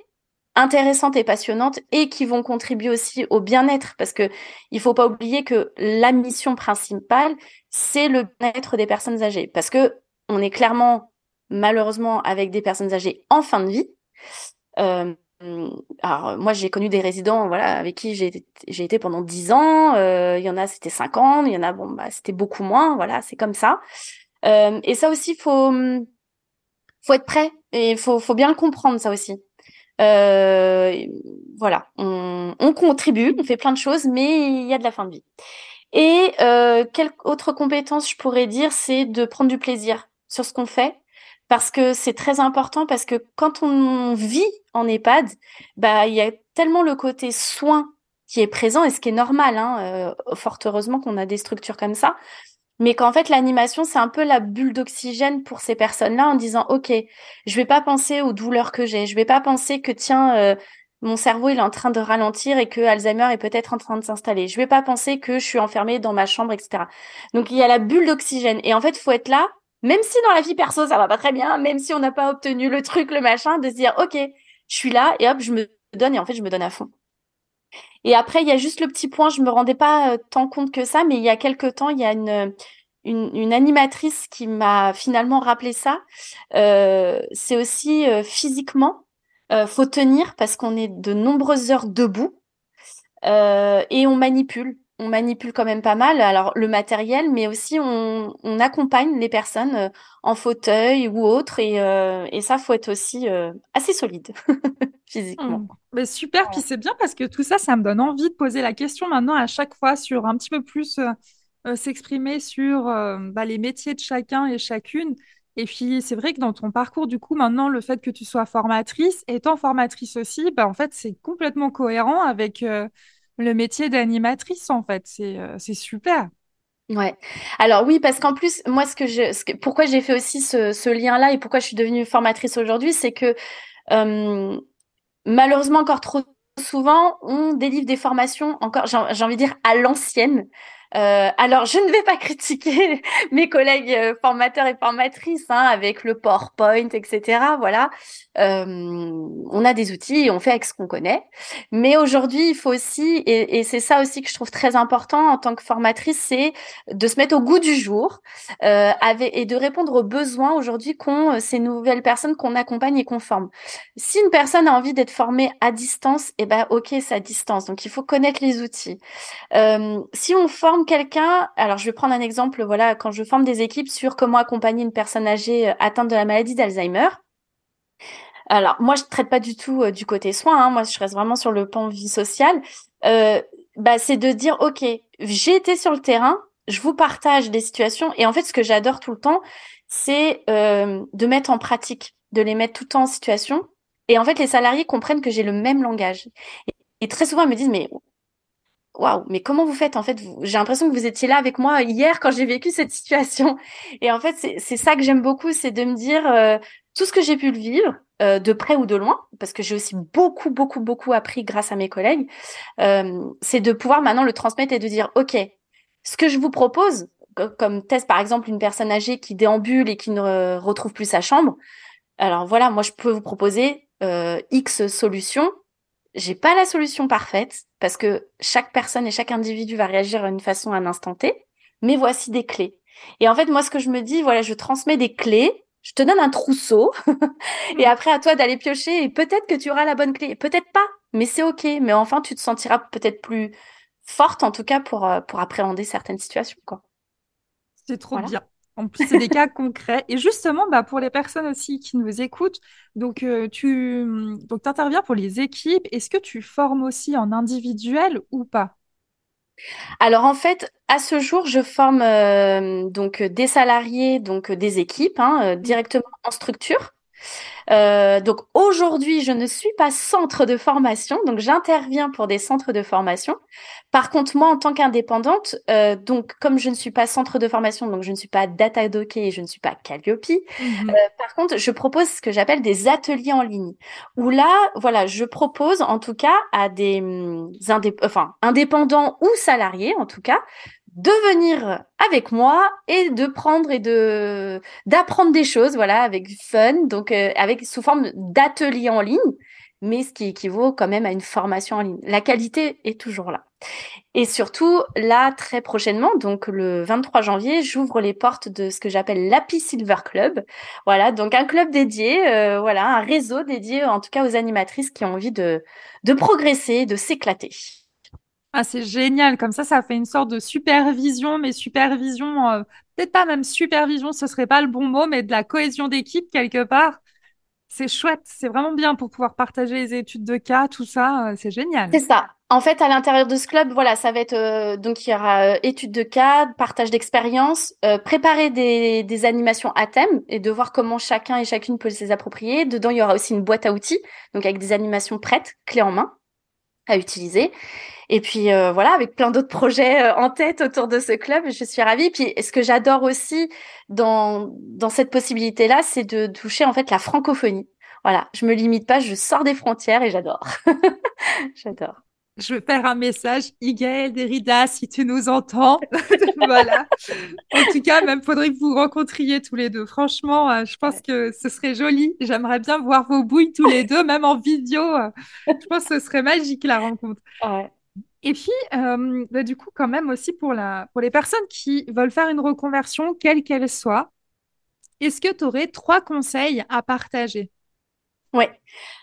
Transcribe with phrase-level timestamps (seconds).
[0.54, 3.94] intéressantes et passionnantes et qui vont contribuer aussi au bien-être.
[3.96, 4.28] Parce que
[4.70, 7.34] il faut pas oublier que la mission principale
[7.70, 9.46] c'est le bien-être des personnes âgées.
[9.46, 9.94] Parce que
[10.28, 11.11] on est clairement
[11.52, 13.88] malheureusement avec des personnes âgées en fin de vie.
[14.78, 15.14] Euh,
[16.02, 18.32] alors moi j'ai connu des résidents voilà avec qui j'ai
[18.68, 19.94] été pendant dix ans.
[19.94, 21.44] Euh, il y en a c'était cinq ans.
[21.44, 22.96] Il y en a bon bah c'était beaucoup moins.
[22.96, 23.80] Voilà c'est comme ça.
[24.44, 25.72] Euh, et ça aussi faut
[27.04, 29.42] faut être prêt et faut faut bien le comprendre ça aussi.
[30.00, 31.06] Euh,
[31.58, 34.90] voilà on, on contribue on fait plein de choses mais il y a de la
[34.90, 35.24] fin de vie.
[35.92, 40.52] Et euh, quelle autre compétence je pourrais dire, c'est de prendre du plaisir sur ce
[40.52, 40.94] qu'on fait,
[41.52, 45.26] parce que c'est très important, parce que quand on vit en EHPAD,
[45.76, 47.92] bah il y a tellement le côté soin
[48.26, 51.36] qui est présent, et ce qui est normal, hein, euh, fort heureusement qu'on a des
[51.36, 52.16] structures comme ça,
[52.78, 56.64] mais qu'en fait l'animation c'est un peu la bulle d'oxygène pour ces personnes-là en disant
[56.70, 56.90] ok
[57.46, 60.54] je vais pas penser aux douleurs que j'ai je vais pas penser que tiens euh,
[61.02, 63.98] mon cerveau il est en train de ralentir et que Alzheimer est peut-être en train
[63.98, 64.48] de s'installer.
[64.48, 66.84] Je vais pas penser que je suis enfermée dans ma chambre, etc.
[67.34, 69.48] Donc il y a la bulle d'oxygène et en fait faut être là,
[69.82, 72.12] même si dans la vie perso ça va pas très bien, même si on n'a
[72.12, 74.16] pas obtenu le truc, le machin, de se dire ok
[74.68, 76.70] je suis là et hop je me donne et en fait je me donne à
[76.70, 76.90] fond.
[78.04, 80.48] Et après il y a juste le petit point, je me rendais pas euh, tant
[80.48, 82.54] compte que ça, mais il y a quelques temps il y a une
[83.04, 86.00] une, animatrice qui m'a finalement rappelé ça.
[86.54, 89.04] Euh, c'est aussi euh, physiquement
[89.50, 92.38] euh, faut tenir parce qu'on est de nombreuses heures debout
[93.24, 94.78] et on manipule.
[95.02, 96.20] On manipule quand même pas mal.
[96.20, 99.88] Alors le matériel, mais aussi on, on accompagne les personnes euh,
[100.22, 101.58] en fauteuil ou autre.
[101.58, 104.32] Et, euh, et ça, faut être aussi euh, assez solide
[105.06, 105.58] physiquement.
[105.58, 105.68] Mmh.
[105.92, 106.42] Mais super.
[106.42, 106.48] Ouais.
[106.52, 109.08] Puis c'est bien parce que tout ça, ça me donne envie de poser la question
[109.08, 111.00] maintenant à chaque fois sur un petit peu plus
[111.74, 115.14] s'exprimer sur bah, les métiers de chacun et chacune.
[115.56, 118.24] Et puis, c'est vrai que dans ton parcours, du coup, maintenant, le fait que tu
[118.24, 122.88] sois formatrice, étant formatrice aussi, bah, en fait, c'est complètement cohérent avec euh,
[123.38, 125.02] le métier d'animatrice, en fait.
[125.06, 126.28] C'est euh, c'est super.
[126.88, 127.16] Ouais.
[127.58, 130.72] Alors oui, parce qu'en plus, moi, ce que je, ce pourquoi j'ai fait aussi ce,
[130.72, 133.34] ce lien-là et pourquoi je suis devenue formatrice aujourd'hui, c'est que
[133.92, 134.58] euh,
[135.26, 136.22] malheureusement encore trop
[136.60, 140.48] souvent, on délivre des formations encore, j'ai envie de dire à l'ancienne,
[140.94, 146.04] euh, alors, je ne vais pas critiquer mes collègues euh, formateurs et formatrices hein, avec
[146.04, 147.40] le PowerPoint, etc.
[147.58, 147.90] Voilà,
[148.38, 151.22] euh, on a des outils et on fait avec ce qu'on connaît.
[151.70, 155.28] Mais aujourd'hui, il faut aussi, et, et c'est ça aussi que je trouve très important
[155.28, 156.52] en tant que formatrice, c'est
[156.90, 158.20] de se mettre au goût du jour
[158.62, 163.50] et de répondre aux besoins aujourd'hui qu'ont ces nouvelles personnes qu'on accompagne et qu'on forme.
[163.96, 167.64] Si une personne a envie d'être formée à distance, eh ben ok, c'est à distance.
[167.64, 168.98] Donc il faut connaître les outils.
[170.12, 173.62] Si on forme quelqu'un, alors je vais prendre un exemple, voilà, quand je forme des
[173.62, 177.08] équipes sur comment accompagner une personne âgée euh, atteinte de la maladie d'Alzheimer.
[178.48, 181.14] Alors moi je traite pas du tout euh, du côté soin, hein, moi je reste
[181.14, 182.60] vraiment sur le pan vie sociale.
[183.04, 183.40] Euh,
[183.76, 184.84] bah c'est de dire ok,
[185.20, 188.62] j'ai été sur le terrain, je vous partage des situations et en fait ce que
[188.62, 189.40] j'adore tout le temps,
[189.88, 193.62] c'est euh, de mettre en pratique, de les mettre tout le temps en situation.
[194.08, 196.28] Et en fait les salariés comprennent que j'ai le même langage.
[197.00, 197.88] Et très souvent ils me disent mais
[198.94, 200.18] waouh, mais comment vous faites en fait?
[200.42, 203.56] J'ai l'impression que vous étiez là avec moi hier quand j'ai vécu cette situation.
[204.00, 206.58] Et en fait, c'est ça que j'aime beaucoup, c'est de me dire euh,
[206.96, 209.62] tout ce que j'ai pu le vivre, euh, de près ou de loin, parce que
[209.62, 212.28] j'ai aussi beaucoup, beaucoup, beaucoup appris grâce à mes collègues.
[212.80, 215.36] Euh, c'est de pouvoir maintenant le transmettre et de dire, ok,
[216.02, 217.08] ce que je vous propose,
[217.58, 221.20] comme test par exemple une personne âgée qui déambule et qui ne retrouve plus sa
[221.20, 221.56] chambre.
[222.18, 225.50] Alors voilà, moi je peux vous proposer euh, X solutions
[226.14, 230.40] j'ai pas la solution parfaite parce que chaque personne et chaque individu va réagir d'une
[230.40, 231.46] façon à un instant T,
[231.80, 232.76] mais voici des clés.
[233.20, 235.92] Et en fait, moi, ce que je me dis, voilà, je transmets des clés, je
[235.92, 236.92] te donne un trousseau,
[237.78, 240.70] et après à toi d'aller piocher, et peut-être que tu auras la bonne clé, peut-être
[240.72, 241.64] pas, mais c'est ok.
[241.80, 243.52] Mais enfin, tu te sentiras peut-être plus
[244.02, 246.82] forte, en tout cas, pour, euh, pour appréhender certaines situations, quoi.
[247.86, 248.28] C'est trop voilà.
[248.28, 248.42] bien.
[248.76, 250.04] En plus, c'est des cas concrets.
[250.08, 252.60] Et justement, bah, pour les personnes aussi qui nous écoutent,
[252.96, 254.04] donc euh, tu
[254.48, 255.86] donc, interviens pour les équipes.
[255.92, 258.76] Est-ce que tu formes aussi en individuel ou pas?
[260.00, 265.18] Alors en fait, à ce jour, je forme euh, donc des salariés, donc des équipes
[265.20, 266.92] hein, euh, directement en structure.
[267.70, 272.72] Euh, donc aujourd'hui, je ne suis pas centre de formation, donc j'interviens pour des centres
[272.72, 273.36] de formation.
[273.90, 277.48] Par contre, moi, en tant qu'indépendante, euh, donc comme je ne suis pas centre de
[277.48, 280.22] formation, donc je ne suis pas Datadoc et je ne suis pas Calliope.
[280.30, 283.74] Euh, par contre, je propose ce que j'appelle des ateliers en ligne,
[284.16, 289.28] où là, voilà, je propose en tout cas à des hum, indép enfin indépendants ou
[289.36, 290.38] salariés, en tout cas,
[290.96, 296.84] de venir avec moi et de prendre et de d'apprendre des choses voilà avec fun
[296.84, 299.18] donc euh, avec sous forme d'atelier en ligne
[299.82, 301.98] mais ce qui équivaut quand même à une formation en ligne.
[302.04, 303.44] La qualité est toujours là.
[304.14, 308.88] Et surtout là très prochainement donc le 23 janvier j'ouvre les portes de ce que
[308.88, 310.44] j'appelle l'Happy Silver Club.
[310.86, 314.90] Voilà donc un club dédié euh, voilà un réseau dédié en tout cas aux animatrices
[314.90, 315.64] qui ont envie de
[316.04, 317.50] de progresser de s'éclater
[318.54, 319.38] ah, c'est génial.
[319.38, 322.62] Comme ça, ça fait une sorte de supervision, mais supervision, euh,
[322.96, 326.30] peut-être pas même supervision, ce serait pas le bon mot, mais de la cohésion d'équipe
[326.30, 326.98] quelque part.
[327.68, 331.34] C'est chouette, c'est vraiment bien pour pouvoir partager les études de cas, tout ça, euh,
[331.38, 331.88] c'est génial.
[331.90, 332.26] C'est ça.
[332.50, 335.14] En fait, à l'intérieur de ce club, voilà, ça va être euh, donc il y
[335.14, 337.72] aura études de cas, partage d'expérience,
[338.04, 342.12] préparer des, des, animations à thème et de voir comment chacun et chacune peut les
[342.12, 342.66] approprier.
[342.66, 344.00] Dedans, il y aura aussi une boîte à outils,
[344.34, 346.12] donc avec des animations prêtes, clés en main
[346.86, 347.52] à utiliser.
[348.08, 351.44] Et puis euh, voilà, avec plein d'autres projets euh, en tête autour de ce club,
[351.50, 352.10] je suis ravie.
[352.10, 353.50] Puis ce que j'adore aussi
[353.88, 357.68] dans dans cette possibilité-là, c'est de toucher en fait la francophonie.
[358.04, 360.46] Voilà, je me limite pas, je sors des frontières et j'adore.
[361.54, 362.02] j'adore.
[362.42, 365.78] Je veux faire un message, Igaël Derrida, si tu nous entends.
[366.36, 366.88] voilà.
[367.54, 369.86] En tout cas, même faudrait que vous rencontriez tous les deux.
[369.86, 372.16] Franchement, euh, je pense que ce serait joli.
[372.20, 374.82] J'aimerais bien voir vos bouilles tous les deux, même en vidéo.
[375.46, 377.22] Je pense que ce serait magique la rencontre.
[377.44, 377.70] Ouais.
[378.24, 381.84] Et puis, euh, bah, du coup, quand même aussi pour, la, pour les personnes qui
[381.88, 384.10] veulent faire une reconversion, quelle qu'elle soit,
[385.00, 387.50] est-ce que tu aurais trois conseils à partager?
[388.32, 388.44] Oui.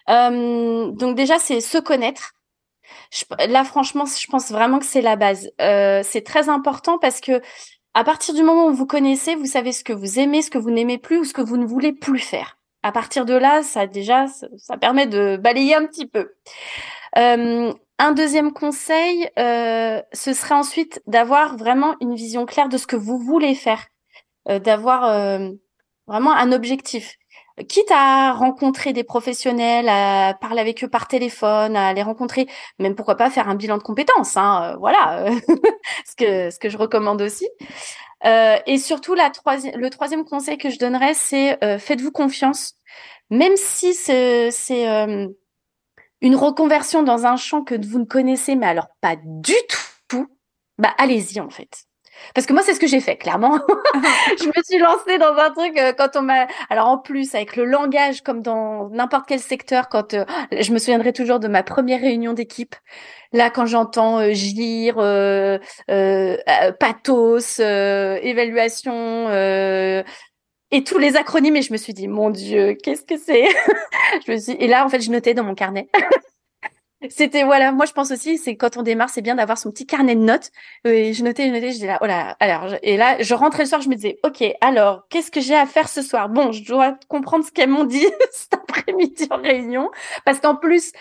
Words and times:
Euh, 0.09 0.91
donc 0.91 1.15
déjà, 1.15 1.37
c'est 1.39 1.61
se 1.61 1.77
connaître. 1.77 2.33
Là, 3.47 3.63
franchement, 3.63 4.05
je 4.05 4.27
pense 4.27 4.51
vraiment 4.51 4.79
que 4.79 4.85
c'est 4.85 5.01
la 5.01 5.15
base. 5.15 5.51
Euh, 5.61 6.01
c'est 6.03 6.21
très 6.21 6.49
important 6.49 6.97
parce 6.97 7.21
que 7.21 7.41
à 7.93 8.03
partir 8.03 8.33
du 8.33 8.43
moment 8.43 8.67
où 8.67 8.73
vous 8.73 8.85
connaissez, 8.85 9.35
vous 9.35 9.45
savez 9.45 9.71
ce 9.71 9.83
que 9.83 9.93
vous 9.93 10.19
aimez, 10.19 10.41
ce 10.41 10.51
que 10.51 10.57
vous 10.57 10.71
n'aimez 10.71 10.97
plus 10.97 11.19
ou 11.19 11.23
ce 11.23 11.33
que 11.33 11.41
vous 11.41 11.57
ne 11.57 11.65
voulez 11.65 11.93
plus 11.93 12.19
faire. 12.19 12.57
À 12.83 12.91
partir 12.91 13.25
de 13.25 13.33
là, 13.33 13.63
ça 13.63 13.87
déjà, 13.87 14.27
ça, 14.57 14.77
permet 14.77 15.07
de 15.07 15.37
balayer 15.37 15.75
un 15.75 15.85
petit 15.85 16.05
peu. 16.07 16.33
Un 17.15 18.13
deuxième 18.13 18.53
conseil, 18.53 19.29
euh, 19.37 20.01
ce 20.13 20.31
serait 20.31 20.55
ensuite 20.55 21.01
d'avoir 21.05 21.57
vraiment 21.57 21.95
une 21.99 22.15
vision 22.15 22.45
claire 22.45 22.69
de 22.69 22.77
ce 22.77 22.87
que 22.87 22.95
vous 22.95 23.17
voulez 23.17 23.55
faire, 23.55 23.87
euh, 24.47 24.59
d'avoir 24.59 25.39
vraiment 26.07 26.33
un 26.33 26.51
objectif. 26.53 27.17
Quitte 27.67 27.91
à 27.91 28.31
rencontrer 28.33 28.93
des 28.93 29.03
professionnels, 29.03 29.89
à 29.89 30.33
parler 30.39 30.61
avec 30.61 30.83
eux 30.83 30.87
par 30.87 31.07
téléphone, 31.07 31.75
à 31.75 31.93
les 31.93 32.03
rencontrer, 32.03 32.47
même 32.79 32.95
pourquoi 32.95 33.15
pas 33.15 33.29
faire 33.29 33.49
un 33.49 33.55
bilan 33.55 33.77
de 33.77 33.83
compétences, 33.83 34.37
hein, 34.37 34.77
voilà, 34.79 35.25
ce 36.05 36.15
que 36.15 36.49
ce 36.49 36.59
que 36.59 36.69
je 36.69 36.77
recommande 36.77 37.21
aussi. 37.21 37.47
et 38.23 38.77
surtout, 38.77 39.13
la 39.15 39.31
le 39.75 39.89
troisième 39.89 40.25
conseil 40.25 40.57
que 40.57 40.69
je 40.69 40.79
donnerais, 40.79 41.13
c'est 41.13 41.57
faites-vous 41.79 42.11
confiance, 42.11 42.75
même 43.29 43.55
si 43.55 43.93
c'est 43.93 44.51
une 46.21 46.35
reconversion 46.35 47.03
dans 47.03 47.25
un 47.25 47.37
champ 47.37 47.63
que 47.63 47.75
vous 47.85 47.99
ne 47.99 48.05
connaissez, 48.05 48.55
mais 48.55 48.67
alors 48.67 48.87
pas 49.01 49.15
du 49.17 49.55
tout, 50.07 50.27
bah 50.77 50.93
allez-y 50.97 51.39
en 51.39 51.49
fait. 51.49 51.88
Parce 52.33 52.47
que 52.47 52.53
moi, 52.53 52.61
c'est 52.63 52.73
ce 52.73 52.79
que 52.79 52.87
j'ai 52.87 52.99
fait, 52.99 53.17
clairement. 53.17 53.59
je 54.39 54.47
me 54.47 54.63
suis 54.63 54.77
lancée 54.77 55.17
dans 55.17 55.35
un 55.35 55.51
truc 55.51 55.77
euh, 55.77 55.93
quand 55.93 56.15
on 56.15 56.21
m'a. 56.21 56.47
Alors 56.69 56.87
en 56.87 56.97
plus, 56.97 57.35
avec 57.35 57.55
le 57.55 57.65
langage, 57.65 58.21
comme 58.21 58.41
dans 58.41 58.89
n'importe 58.89 59.25
quel 59.27 59.39
secteur, 59.39 59.89
quand 59.89 60.13
euh, 60.13 60.25
je 60.51 60.71
me 60.71 60.77
souviendrai 60.79 61.13
toujours 61.13 61.39
de 61.39 61.47
ma 61.47 61.63
première 61.63 62.01
réunion 62.01 62.33
d'équipe. 62.33 62.75
Là, 63.31 63.49
quand 63.49 63.65
j'entends 63.65 64.19
euh, 64.19 64.31
gire, 64.33 64.95
euh, 64.97 65.57
pathos, 66.79 67.59
évaluation, 67.59 69.29
et 70.71 70.83
tous 70.83 70.97
les 70.97 71.15
acronymes 71.15 71.55
et 71.55 71.61
je 71.61 71.71
me 71.71 71.77
suis 71.77 71.93
dit 71.93 72.07
mon 72.07 72.29
dieu 72.29 72.75
qu'est-ce 72.83 73.03
que 73.03 73.17
c'est? 73.17 73.45
Je 74.25 74.31
me 74.31 74.37
suis 74.37 74.51
et 74.53 74.67
là 74.67 74.85
en 74.85 74.89
fait 74.89 75.01
je 75.01 75.11
notais 75.11 75.33
dans 75.33 75.43
mon 75.43 75.55
carnet 75.55 75.89
c'était 77.09 77.43
voilà 77.43 77.71
moi 77.71 77.85
je 77.85 77.93
pense 77.93 78.11
aussi 78.11 78.37
c'est 78.37 78.57
quand 78.57 78.75
on 78.75 78.83
démarre 78.83 79.09
c'est 79.09 79.21
bien 79.21 79.35
d'avoir 79.35 79.57
son 79.57 79.71
petit 79.71 79.85
carnet 79.85 80.15
de 80.15 80.21
notes. 80.21 80.51
Et 80.83 81.13
je 81.13 81.23
notais 81.23 81.47
je 81.47 81.53
notais 81.53 81.67
je 81.69 81.73
disais 81.73 81.87
là 81.87 81.97
oh 82.01 82.05
là 82.05 82.35
alors 82.39 82.75
et 82.83 82.97
là 82.97 83.21
je 83.21 83.33
rentrais 83.33 83.63
le 83.63 83.69
soir 83.69 83.81
je 83.81 83.89
me 83.89 83.95
disais 83.95 84.19
ok 84.23 84.43
alors 84.61 85.07
qu'est-ce 85.09 85.31
que 85.31 85.39
j'ai 85.39 85.55
à 85.55 85.65
faire 85.65 85.87
ce 85.87 86.01
soir? 86.01 86.27
Bon 86.29 86.51
je 86.51 86.63
dois 86.65 86.97
comprendre 87.07 87.45
ce 87.45 87.51
qu'elles 87.51 87.69
m'ont 87.69 87.85
dit 87.85 88.05
cet 88.31 88.53
après-midi 88.55 89.27
en 89.31 89.37
réunion 89.41 89.89
parce 90.25 90.39
qu'en 90.39 90.55
plus 90.55 90.91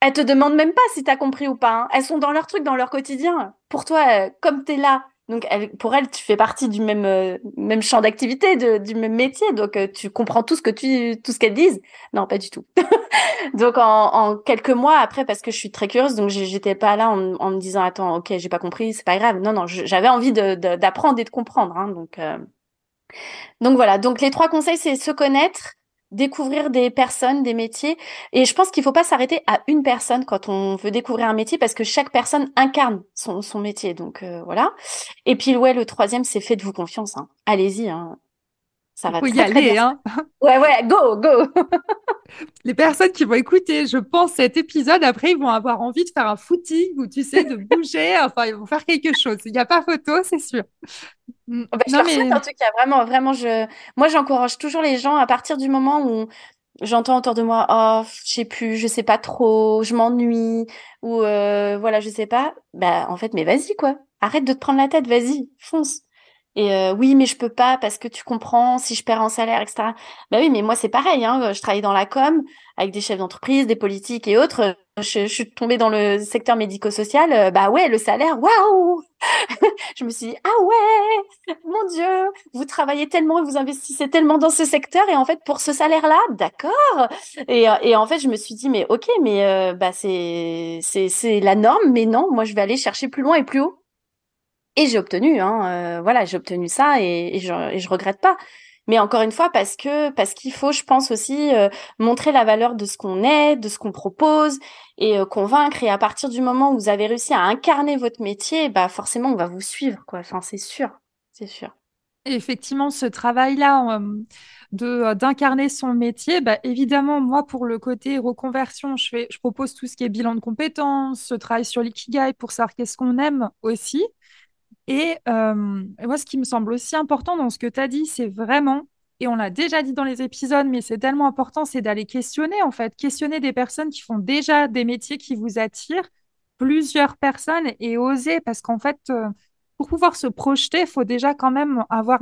elles 0.00 0.12
te 0.12 0.20
demandent 0.20 0.54
même 0.56 0.74
pas 0.74 0.82
si 0.94 1.02
tu 1.02 1.10
as 1.10 1.16
compris 1.16 1.48
ou 1.48 1.56
pas 1.56 1.72
hein. 1.72 1.88
elles 1.92 2.04
sont 2.04 2.18
dans 2.18 2.32
leur 2.32 2.46
truc 2.46 2.62
dans 2.62 2.76
leur 2.76 2.90
quotidien. 2.90 3.54
Pour 3.70 3.86
toi 3.86 4.04
euh, 4.08 4.30
comme 4.42 4.64
tu 4.64 4.72
es 4.72 4.76
là 4.76 5.04
donc, 5.28 5.44
elle, 5.50 5.70
pour 5.70 5.92
elle, 5.94 6.08
tu 6.08 6.22
fais 6.22 6.36
partie 6.36 6.68
du 6.68 6.80
même 6.80 7.04
euh, 7.04 7.36
même 7.56 7.82
champ 7.82 8.00
d'activité, 8.00 8.56
du 8.78 8.94
même 8.94 9.14
métier. 9.14 9.52
Donc, 9.54 9.76
euh, 9.76 9.88
tu 9.92 10.08
comprends 10.08 10.44
tout 10.44 10.54
ce 10.54 10.62
que 10.62 10.70
tu 10.70 11.20
tout 11.20 11.32
ce 11.32 11.38
qu'elles 11.40 11.54
disent. 11.54 11.80
Non, 12.12 12.28
pas 12.28 12.38
du 12.38 12.48
tout. 12.48 12.64
donc, 13.54 13.76
en, 13.76 14.06
en, 14.14 14.36
quelques 14.36 14.70
mois 14.70 14.98
après, 14.98 15.24
parce 15.24 15.42
que 15.42 15.50
je 15.50 15.56
suis 15.56 15.72
très 15.72 15.88
curieuse, 15.88 16.14
donc 16.14 16.28
j'étais 16.28 16.76
pas 16.76 16.96
là 16.96 17.10
en, 17.10 17.34
en, 17.36 17.50
me 17.50 17.58
disant 17.58 17.82
attends, 17.82 18.16
ok, 18.16 18.34
j'ai 18.38 18.48
pas 18.48 18.60
compris, 18.60 18.94
c'est 18.94 19.04
pas 19.04 19.18
grave. 19.18 19.40
Non, 19.40 19.52
non, 19.52 19.66
j'avais 19.66 20.08
envie 20.08 20.32
d'apprendre 20.32 21.16
de, 21.16 21.22
et 21.22 21.24
de 21.24 21.30
comprendre. 21.30 21.76
Hein, 21.76 21.88
donc, 21.88 22.18
euh, 22.20 22.38
donc 23.60 23.76
voilà. 23.76 23.98
Donc, 23.98 24.20
les 24.20 24.30
trois 24.30 24.48
conseils, 24.48 24.76
c'est 24.78 24.96
se 24.96 25.10
connaître, 25.10 25.74
découvrir 26.10 26.70
des 26.70 26.90
personnes, 26.90 27.42
des 27.42 27.54
métiers. 27.54 27.96
Et 28.32 28.44
je 28.44 28.54
pense 28.54 28.70
qu'il 28.70 28.82
faut 28.82 28.92
pas 28.92 29.04
s'arrêter 29.04 29.40
à 29.46 29.60
une 29.66 29.82
personne 29.82 30.24
quand 30.24 30.48
on 30.48 30.76
veut 30.76 30.90
découvrir 30.90 31.28
un 31.28 31.34
métier 31.34 31.58
parce 31.58 31.74
que 31.74 31.84
chaque 31.84 32.10
personne 32.10 32.50
incarne 32.56 33.02
son, 33.14 33.42
son 33.42 33.58
métier. 33.58 33.94
Donc 33.94 34.22
euh, 34.22 34.42
voilà. 34.44 34.72
Et 35.24 35.36
puis 35.36 35.56
ouais, 35.56 35.74
le 35.74 35.84
troisième, 35.84 36.24
c'est 36.24 36.40
faites-vous 36.40 36.72
confiance. 36.72 37.16
Hein. 37.16 37.28
Allez-y. 37.46 37.88
Hein. 37.88 38.18
Ça 38.96 39.10
va 39.10 39.20
y 39.28 39.40
aller, 39.42 39.76
hein. 39.76 40.00
Ouais, 40.40 40.56
ouais, 40.56 40.82
go, 40.84 41.16
go. 41.16 41.46
Les 42.64 42.72
personnes 42.72 43.12
qui 43.12 43.24
vont 43.24 43.34
écouter, 43.34 43.86
je 43.86 43.98
pense, 43.98 44.32
cet 44.32 44.56
épisode, 44.56 45.04
après, 45.04 45.32
ils 45.32 45.38
vont 45.38 45.50
avoir 45.50 45.82
envie 45.82 46.04
de 46.04 46.10
faire 46.10 46.26
un 46.26 46.36
footing 46.36 46.94
ou, 46.96 47.06
tu 47.06 47.22
sais, 47.22 47.44
de 47.44 47.56
bouger. 47.70 48.16
enfin, 48.18 48.46
ils 48.46 48.54
vont 48.54 48.64
faire 48.64 48.86
quelque 48.86 49.12
chose. 49.14 49.36
Il 49.44 49.52
n'y 49.52 49.58
a 49.58 49.66
pas 49.66 49.82
photo, 49.82 50.22
c'est 50.22 50.38
sûr. 50.38 50.62
Mm. 51.46 51.64
Bah, 51.70 51.78
je 51.86 51.92
non, 51.92 52.02
mais... 52.06 52.32
en 52.32 52.40
tout 52.40 52.48
cas, 52.58 52.70
vraiment, 52.78 53.04
vraiment, 53.04 53.34
je, 53.34 53.66
moi, 53.98 54.08
j'encourage 54.08 54.56
toujours 54.56 54.80
les 54.80 54.96
gens 54.96 55.16
à 55.16 55.26
partir 55.26 55.58
du 55.58 55.68
moment 55.68 56.00
où 56.00 56.28
j'entends 56.80 57.18
autour 57.18 57.34
de 57.34 57.42
moi, 57.42 57.66
oh, 57.68 58.02
je 58.24 58.32
sais 58.32 58.44
plus, 58.46 58.78
je 58.78 58.86
sais 58.86 59.02
pas 59.02 59.18
trop, 59.18 59.82
je 59.82 59.94
m'ennuie, 59.94 60.66
ou 61.02 61.20
euh, 61.20 61.76
voilà, 61.78 62.00
je 62.00 62.08
sais 62.08 62.26
pas. 62.26 62.54
Bah, 62.72 63.08
en 63.10 63.18
fait, 63.18 63.34
mais 63.34 63.44
vas-y, 63.44 63.76
quoi. 63.76 63.98
Arrête 64.22 64.44
de 64.44 64.54
te 64.54 64.58
prendre 64.58 64.78
la 64.78 64.88
tête, 64.88 65.06
vas-y, 65.06 65.50
fonce. 65.58 66.00
Et 66.56 66.74
euh, 66.74 66.94
oui, 66.94 67.14
mais 67.14 67.26
je 67.26 67.36
peux 67.36 67.50
pas 67.50 67.76
parce 67.76 67.98
que 67.98 68.08
tu 68.08 68.24
comprends 68.24 68.78
si 68.78 68.94
je 68.94 69.04
perds 69.04 69.20
en 69.20 69.28
salaire, 69.28 69.60
etc. 69.60 69.90
Bah 70.30 70.38
oui, 70.40 70.48
mais 70.48 70.62
moi 70.62 70.74
c'est 70.74 70.88
pareil. 70.88 71.22
Hein, 71.24 71.52
je 71.52 71.60
travaille 71.60 71.82
dans 71.82 71.92
la 71.92 72.06
com 72.06 72.42
avec 72.78 72.92
des 72.92 73.02
chefs 73.02 73.18
d'entreprise, 73.18 73.66
des 73.66 73.76
politiques 73.76 74.26
et 74.26 74.38
autres. 74.38 74.74
Je, 74.98 75.26
suis 75.26 75.50
tombée 75.50 75.76
dans 75.76 75.90
le 75.90 76.18
secteur 76.18 76.56
médico-social. 76.56 77.30
Euh, 77.30 77.50
bah 77.50 77.68
ouais, 77.68 77.88
le 77.88 77.98
salaire, 77.98 78.38
waouh 78.40 79.02
Je 79.96 80.04
me 80.04 80.10
suis 80.10 80.28
dit 80.28 80.36
ah 80.44 80.62
ouais, 80.64 81.54
mon 81.64 81.88
Dieu, 81.92 82.30
vous 82.54 82.64
travaillez 82.64 83.06
tellement 83.10 83.38
et 83.38 83.42
vous 83.42 83.58
investissez 83.58 84.08
tellement 84.08 84.38
dans 84.38 84.50
ce 84.50 84.64
secteur 84.64 85.06
et 85.10 85.16
en 85.16 85.26
fait 85.26 85.40
pour 85.44 85.60
ce 85.60 85.74
salaire-là, 85.74 86.18
d'accord. 86.30 87.08
Et, 87.48 87.68
en 87.96 88.06
fait 88.06 88.18
je 88.18 88.28
me 88.28 88.36
suis 88.36 88.54
dit 88.54 88.70
mais 88.70 88.86
ok, 88.88 89.06
mais 89.22 89.44
euh, 89.44 89.74
bah 89.74 89.92
c'est 89.92 90.80
c'est 90.82 91.40
la 91.40 91.54
norme, 91.54 91.92
mais 91.92 92.06
non, 92.06 92.28
moi 92.32 92.44
je 92.44 92.54
vais 92.54 92.62
aller 92.62 92.78
chercher 92.78 93.08
plus 93.08 93.22
loin 93.22 93.36
et 93.36 93.44
plus 93.44 93.60
haut. 93.60 93.78
Et 94.76 94.86
j'ai 94.88 94.98
obtenu, 94.98 95.40
hein, 95.40 95.98
euh, 95.98 96.02
voilà, 96.02 96.24
j'ai 96.24 96.36
obtenu 96.36 96.68
ça 96.68 97.00
et, 97.00 97.38
je, 97.40 97.52
et 97.74 97.86
regrette 97.86 98.20
pas. 98.20 98.36
Mais 98.88 98.98
encore 99.00 99.22
une 99.22 99.32
fois, 99.32 99.50
parce 99.50 99.74
qu'il 99.76 100.52
faut, 100.52 100.70
je 100.72 100.84
pense 100.84 101.10
aussi 101.10 101.52
euh, 101.54 101.68
montrer 101.98 102.30
la 102.30 102.44
valeur 102.44 102.74
de 102.76 102.84
ce 102.84 102.96
qu'on 102.96 103.24
est, 103.24 103.56
de 103.56 103.68
ce 103.68 103.78
qu'on 103.78 103.90
propose 103.92 104.58
et 104.98 105.18
euh, 105.18 105.24
convaincre. 105.26 105.82
Et 105.82 105.88
à 105.90 105.98
partir 105.98 106.28
du 106.28 106.40
moment 106.40 106.72
où 106.72 106.74
vous 106.78 106.88
avez 106.88 107.06
réussi 107.06 107.34
à 107.34 107.40
incarner 107.40 107.96
votre 107.96 108.22
métier, 108.22 108.68
bah 108.68 108.88
forcément, 108.88 109.30
on 109.32 109.36
va 109.36 109.46
vous 109.48 109.60
suivre, 109.60 110.04
quoi. 110.06 110.22
C'est 110.42 110.58
sûr, 110.58 110.90
c'est 111.32 111.46
sûr. 111.48 111.74
effectivement, 112.24 112.90
ce 112.90 113.06
travail-là 113.06 114.00
de 114.72 115.14
d'incarner 115.14 115.68
son 115.68 115.94
métier, 115.94 116.40
bah 116.40 116.58
évidemment, 116.64 117.20
moi 117.20 117.46
pour 117.46 117.66
le 117.66 117.78
côté 117.78 118.18
reconversion, 118.18 118.96
je 118.96 119.08
fais, 119.08 119.26
je 119.30 119.38
propose 119.38 119.74
tout 119.74 119.86
ce 119.86 119.96
qui 119.96 120.04
est 120.04 120.08
bilan 120.08 120.34
de 120.34 120.40
compétences, 120.40 121.22
ce 121.22 121.34
travail 121.34 121.64
sur 121.64 121.82
l'ikigai 121.82 122.32
pour 122.38 122.52
savoir 122.52 122.74
qu'est-ce 122.74 122.96
qu'on 122.96 123.18
aime 123.18 123.50
aussi. 123.62 124.04
Et 124.88 125.16
euh, 125.28 125.54
moi, 125.54 126.16
ce 126.18 126.24
qui 126.24 126.38
me 126.38 126.44
semble 126.44 126.72
aussi 126.72 126.94
important 126.96 127.36
dans 127.36 127.50
ce 127.50 127.58
que 127.58 127.66
tu 127.66 127.80
as 127.80 127.88
dit, 127.88 128.06
c'est 128.06 128.28
vraiment, 128.28 128.88
et 129.20 129.26
on 129.26 129.34
l'a 129.36 129.50
déjà 129.50 129.82
dit 129.82 129.92
dans 129.92 130.04
les 130.04 130.22
épisodes, 130.22 130.66
mais 130.66 130.80
c'est 130.80 130.98
tellement 130.98 131.26
important, 131.26 131.64
c'est 131.64 131.82
d'aller 131.82 132.06
questionner, 132.06 132.62
en 132.62 132.70
fait, 132.70 132.94
questionner 132.96 133.40
des 133.40 133.52
personnes 133.52 133.90
qui 133.90 134.00
font 134.00 134.18
déjà 134.18 134.68
des 134.68 134.84
métiers 134.84 135.18
qui 135.18 135.34
vous 135.34 135.58
attirent, 135.58 136.08
plusieurs 136.58 137.16
personnes, 137.16 137.72
et 137.80 137.98
oser, 137.98 138.40
parce 138.40 138.62
qu'en 138.62 138.78
fait, 138.78 138.98
euh, 139.10 139.28
pour 139.78 139.88
pouvoir 139.88 140.16
se 140.16 140.26
projeter, 140.26 140.80
il 140.80 140.86
faut 140.86 141.04
déjà 141.04 141.34
quand 141.34 141.50
même 141.50 141.84
avoir 141.90 142.20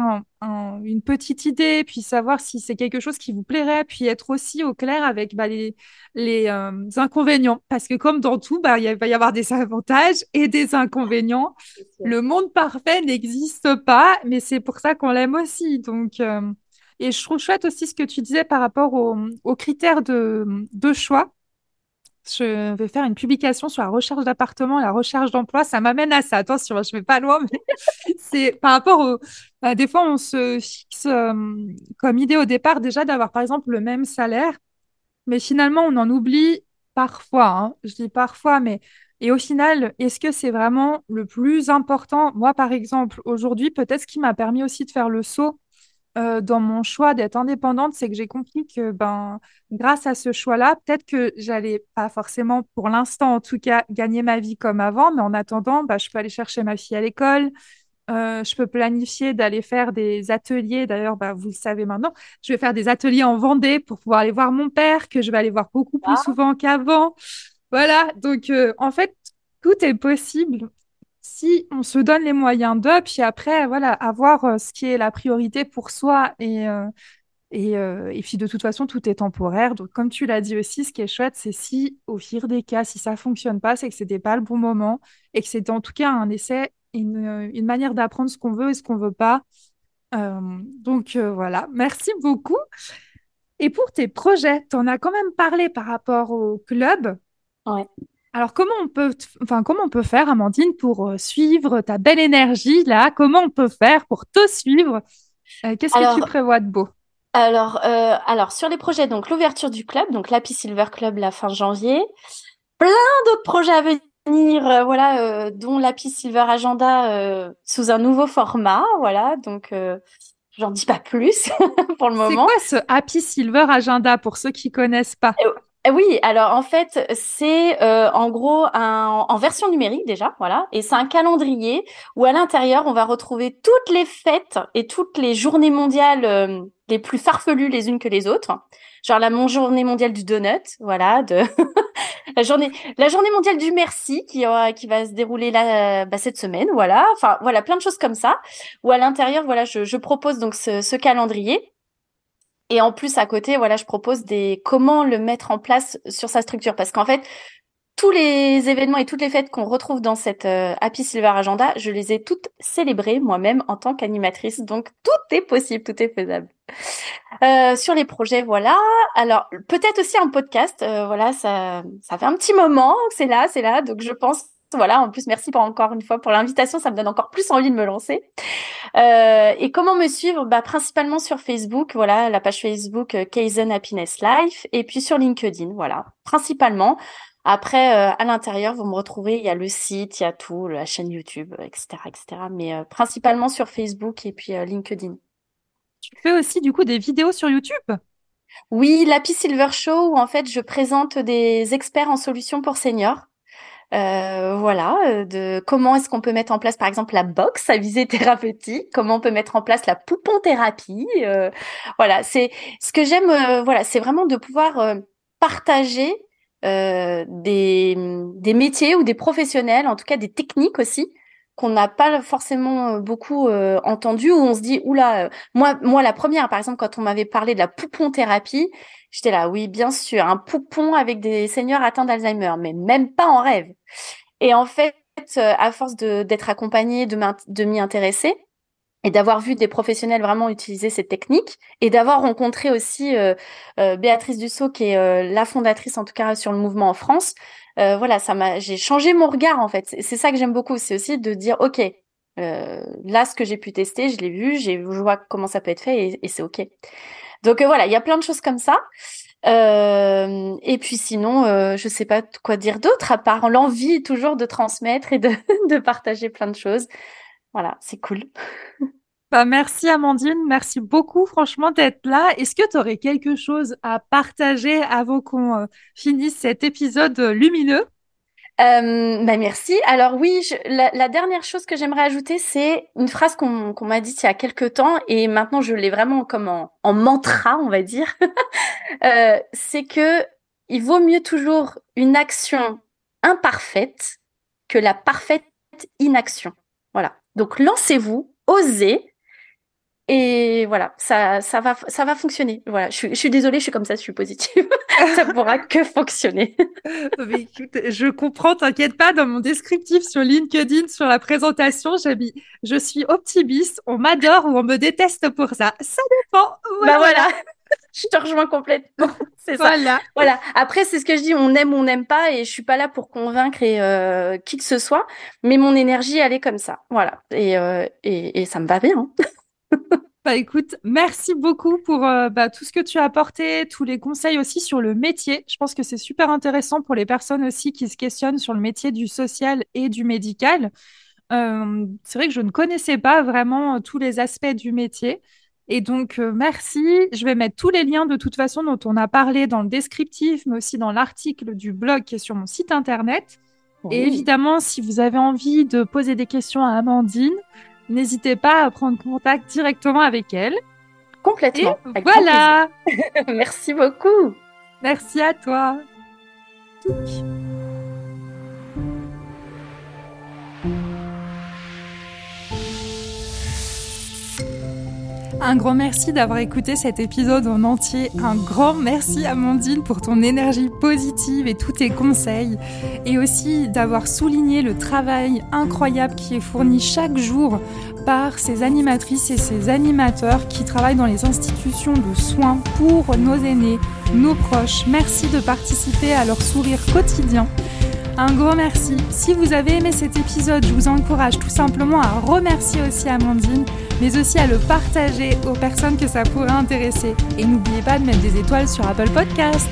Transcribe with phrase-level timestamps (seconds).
[0.82, 4.64] une petite idée, puis savoir si c'est quelque chose qui vous plairait, puis être aussi
[4.64, 5.76] au clair avec bah, les,
[6.14, 7.62] les euh, inconvénients.
[7.68, 11.54] Parce que comme dans tout, bah, il va y avoir des avantages et des inconvénients.
[12.00, 15.78] Le monde parfait n'existe pas, mais c'est pour ça qu'on l'aime aussi.
[15.78, 16.40] Donc, euh,
[16.98, 20.92] et je trouve chouette aussi ce que tu disais par rapport aux, critères de, de
[20.92, 21.33] choix
[22.26, 25.64] je vais faire une publication sur la recherche d'appartement la recherche d'emploi.
[25.64, 26.38] Ça m'amène à ça.
[26.38, 27.58] Attention, je ne vais pas loin, mais
[28.18, 29.18] c'est par rapport au.
[29.62, 31.06] Bah, des fois, on se fixe
[31.98, 34.58] comme idée au départ déjà d'avoir, par exemple, le même salaire,
[35.26, 36.60] mais finalement, on en oublie
[36.94, 37.48] parfois.
[37.48, 37.74] Hein.
[37.84, 38.80] Je dis parfois, mais.
[39.20, 42.32] Et au final, est-ce que c'est vraiment le plus important?
[42.34, 45.60] Moi, par exemple, aujourd'hui, peut-être ce qui m'a permis aussi de faire le saut
[46.16, 49.40] euh, dans mon choix d'être indépendante, c'est que j'ai compris que ben,
[49.72, 54.22] grâce à ce choix-là, peut-être que j'allais pas forcément, pour l'instant en tout cas, gagner
[54.22, 57.00] ma vie comme avant, mais en attendant, bah, je peux aller chercher ma fille à
[57.00, 57.50] l'école,
[58.10, 60.86] euh, je peux planifier d'aller faire des ateliers.
[60.86, 62.12] D'ailleurs, bah, vous le savez maintenant,
[62.42, 65.32] je vais faire des ateliers en Vendée pour pouvoir aller voir mon père, que je
[65.32, 66.22] vais aller voir beaucoup plus ah.
[66.24, 67.14] souvent qu'avant.
[67.72, 69.16] Voilà, donc euh, en fait,
[69.62, 70.68] tout est possible
[71.24, 74.98] si on se donne les moyens d'eux, puis après, voilà, avoir euh, ce qui est
[74.98, 76.86] la priorité pour soi et, euh,
[77.54, 79.74] euh, et, puis de toute façon, tout est temporaire.
[79.74, 82.62] Donc, comme tu l'as dit aussi, ce qui est chouette, c'est si au pire des
[82.62, 85.00] cas, si ça fonctionne pas, c'est que c'était pas le bon moment
[85.32, 88.70] et que c'est en tout cas un essai, une, une manière d'apprendre ce qu'on veut
[88.70, 89.44] et ce qu'on veut pas.
[90.12, 92.58] donc voilà, merci beaucoup.
[93.60, 97.16] Et pour tes projets, tu en as quand même parlé par rapport au club.
[97.64, 97.86] Ouais.
[98.34, 102.18] Alors, comment on peut, enfin, comment on peut faire, Amandine, pour euh, suivre ta belle
[102.18, 103.12] énergie là?
[103.12, 105.02] Comment on peut faire pour te suivre?
[105.64, 106.88] Euh, Qu'est-ce que tu prévois de beau?
[107.32, 111.30] alors, euh, alors, sur les projets, donc l'ouverture du club, donc l'Happy Silver Club la
[111.30, 112.04] fin janvier,
[112.78, 112.88] plein
[113.26, 119.72] d'autres projets à venir, voilà, dont l'Happy Silver Agenda sous un nouveau format, voilà, donc
[120.58, 121.50] j'en dis pas plus
[121.98, 122.48] pour le moment.
[122.48, 125.34] C'est quoi ce Happy Silver Agenda pour ceux qui connaissent pas?
[125.92, 130.80] Oui, alors en fait, c'est euh, en gros un, en version numérique déjà, voilà, et
[130.80, 131.84] c'est un calendrier
[132.16, 136.62] où à l'intérieur, on va retrouver toutes les fêtes et toutes les journées mondiales euh,
[136.88, 138.52] les plus farfelues les unes que les autres.
[139.06, 141.42] Genre la journée mondiale du donut, voilà, de
[142.36, 146.38] la journée la journée mondiale du merci qui qui va se dérouler là bah, cette
[146.38, 147.06] semaine, voilà.
[147.12, 148.40] Enfin voilà, plein de choses comme ça.
[148.84, 151.73] Où à l'intérieur, voilà, je, je propose donc ce, ce calendrier
[152.70, 156.28] et en plus, à côté, voilà, je propose des comment le mettre en place sur
[156.28, 156.74] sa structure.
[156.74, 157.22] Parce qu'en fait,
[157.96, 161.72] tous les événements et toutes les fêtes qu'on retrouve dans cette euh, Happy Silver Agenda,
[161.76, 164.60] je les ai toutes célébrées moi-même en tant qu'animatrice.
[164.60, 166.48] Donc tout est possible, tout est faisable.
[167.42, 168.76] Euh, sur les projets, voilà.
[169.14, 170.82] Alors peut-être aussi un podcast.
[170.82, 173.82] Euh, voilà, ça, ça fait un petit moment c'est là, c'est là.
[173.82, 174.44] Donc je pense
[174.74, 176.78] voilà, en plus, merci pour encore une fois pour l'invitation.
[176.78, 178.22] Ça me donne encore plus envie de me lancer.
[178.96, 180.44] Euh, et comment me suivre?
[180.44, 185.18] Bah, Principalement sur Facebook, voilà, la page Facebook euh, Kaizen Happiness Life, et puis sur
[185.18, 186.98] LinkedIn, voilà, principalement.
[187.44, 190.32] Après, euh, à l'intérieur, vous me retrouvez, il y a le site, il y a
[190.32, 192.42] tout, la chaîne YouTube, etc., etc.
[192.50, 195.16] Mais euh, principalement sur Facebook et puis euh, LinkedIn.
[196.00, 197.98] Tu fais aussi du coup des vidéos sur YouTube?
[198.70, 203.26] Oui, l'Happy Silver Show où en fait je présente des experts en solutions pour seniors.
[203.92, 207.68] Euh, voilà, euh, de comment est-ce qu'on peut mettre en place, par exemple, la boxe
[207.70, 211.06] à visée thérapeutique, comment on peut mettre en place la pouponthérapie.
[211.22, 211.50] Euh,
[211.98, 213.28] voilà, c'est ce que j'aime.
[213.30, 214.96] Euh, voilà, c'est vraiment de pouvoir
[215.40, 216.14] partager
[216.62, 221.12] des, des métiers ou des professionnels, en tout cas des techniques aussi,
[221.56, 226.48] qu'on n'a pas forcément beaucoup entendu où on se dit oula moi moi la première
[226.48, 228.70] par exemple quand on m'avait parlé de la pouponthérapie
[229.14, 233.28] J'étais là, oui, bien sûr, un poupon avec des seigneurs atteints d'Alzheimer, mais même pas
[233.28, 233.68] en rêve.
[234.40, 234.96] Et en fait,
[235.36, 238.34] euh, à force d'être accompagnée, de m'y intéresser,
[239.04, 243.34] et d'avoir vu des professionnels vraiment utiliser cette technique et d'avoir rencontré aussi euh,
[243.78, 247.34] euh, Béatrice Dussault qui est la fondatrice en tout cas sur le mouvement en France.
[247.76, 249.94] Voilà, ça m'a, j'ai changé mon regard en fait.
[250.00, 251.80] C'est ça que j'aime beaucoup, c'est aussi de dire ok,
[252.36, 255.80] là ce que j'ai pu tester, je l'ai vu, je vois comment ça peut être
[255.80, 256.66] fait et, c'est ok.
[257.44, 258.78] Donc euh, voilà, il y a plein de choses comme ça.
[259.46, 264.36] Euh, et puis sinon, euh, je sais pas quoi dire d'autre à part l'envie toujours
[264.36, 266.88] de transmettre et de partager plein de choses.
[267.52, 268.24] Voilà, c'est cool.
[269.34, 272.32] Bah, merci Amandine, merci beaucoup franchement d'être là.
[272.38, 275.66] Est-ce que tu aurais quelque chose à partager avant qu'on euh,
[275.96, 277.84] finisse cet épisode lumineux?
[278.60, 279.74] Euh, bah merci.
[279.86, 284.26] Alors oui, la, dernière chose que j'aimerais ajouter, c'est une phrase qu'on m'a dite il
[284.26, 288.16] y a quelques temps et maintenant je l'ai vraiment comme en, mantra, on va dire.
[289.04, 290.24] euh, c'est que
[290.68, 292.78] il vaut mieux toujours une action
[293.24, 294.18] imparfaite
[294.68, 295.42] que la parfaite
[295.98, 296.52] inaction.
[296.92, 297.16] Voilà.
[297.34, 299.10] Donc lancez-vous, osez.
[300.06, 302.62] Et voilà, ça, ça va, ça va fonctionner.
[302.66, 304.68] Voilà, je suis, je suis désolée, je suis comme ça, je suis positive.
[305.16, 306.56] ça pourra que fonctionner.
[307.18, 309.14] Mais écoute, je comprends, t'inquiète pas.
[309.14, 314.44] Dans mon descriptif sur LinkedIn, sur la présentation, j'ai mis je suis optimiste, on m'adore
[314.44, 315.74] ou on me déteste pour ça.
[315.80, 316.50] Ça dépend.
[316.84, 317.28] Bah voilà.
[317.94, 319.08] je te rejoins complètement.
[319.36, 319.74] C'est ça.
[319.74, 320.00] Voilà.
[320.16, 320.40] Voilà.
[320.54, 322.62] Après, c'est ce que je dis, on aime ou on n'aime pas, et je suis
[322.62, 325.06] pas là pour convaincre et, euh, qui que ce soit,
[325.42, 326.80] mais mon énergie, elle est comme ça.
[326.90, 327.22] Voilà.
[327.30, 328.92] Et, euh, et, et ça me va bien.
[328.98, 329.24] hein.
[330.24, 333.98] Bah écoute, merci beaucoup pour euh, bah, tout ce que tu as apporté, tous les
[333.98, 335.44] conseils aussi sur le métier.
[335.46, 338.60] Je pense que c'est super intéressant pour les personnes aussi qui se questionnent sur le
[338.60, 340.70] métier du social et du médical.
[341.32, 345.20] Euh, c'est vrai que je ne connaissais pas vraiment euh, tous les aspects du métier.
[345.68, 346.84] Et donc, euh, merci.
[347.12, 349.68] Je vais mettre tous les liens de toute façon dont on a parlé dans le
[349.68, 353.40] descriptif, mais aussi dans l'article du blog qui est sur mon site internet.
[353.90, 357.34] Et évidemment, si vous avez envie de poser des questions à Amandine,
[357.88, 360.54] n'hésitez pas à prendre contact directement avec elle.
[361.22, 361.78] Complètement.
[362.04, 362.68] Voilà.
[363.28, 364.34] Merci beaucoup.
[364.82, 365.78] Merci à toi.
[375.46, 378.10] Un grand merci d'avoir écouté cet épisode en entier.
[378.22, 382.56] Un grand merci Amandine pour ton énergie positive et tous tes conseils.
[383.04, 387.60] Et aussi d'avoir souligné le travail incroyable qui est fourni chaque jour
[388.06, 393.36] par ces animatrices et ces animateurs qui travaillent dans les institutions de soins pour nos
[393.36, 393.78] aînés,
[394.14, 394.86] nos proches.
[394.86, 397.46] Merci de participer à leur sourire quotidien.
[398.16, 398.96] Un gros merci.
[399.10, 403.64] Si vous avez aimé cet épisode, je vous encourage tout simplement à remercier aussi Amandine,
[404.00, 407.16] mais aussi à le partager aux personnes que ça pourrait intéresser.
[407.38, 409.68] Et n'oubliez pas de mettre des étoiles sur Apple Podcast.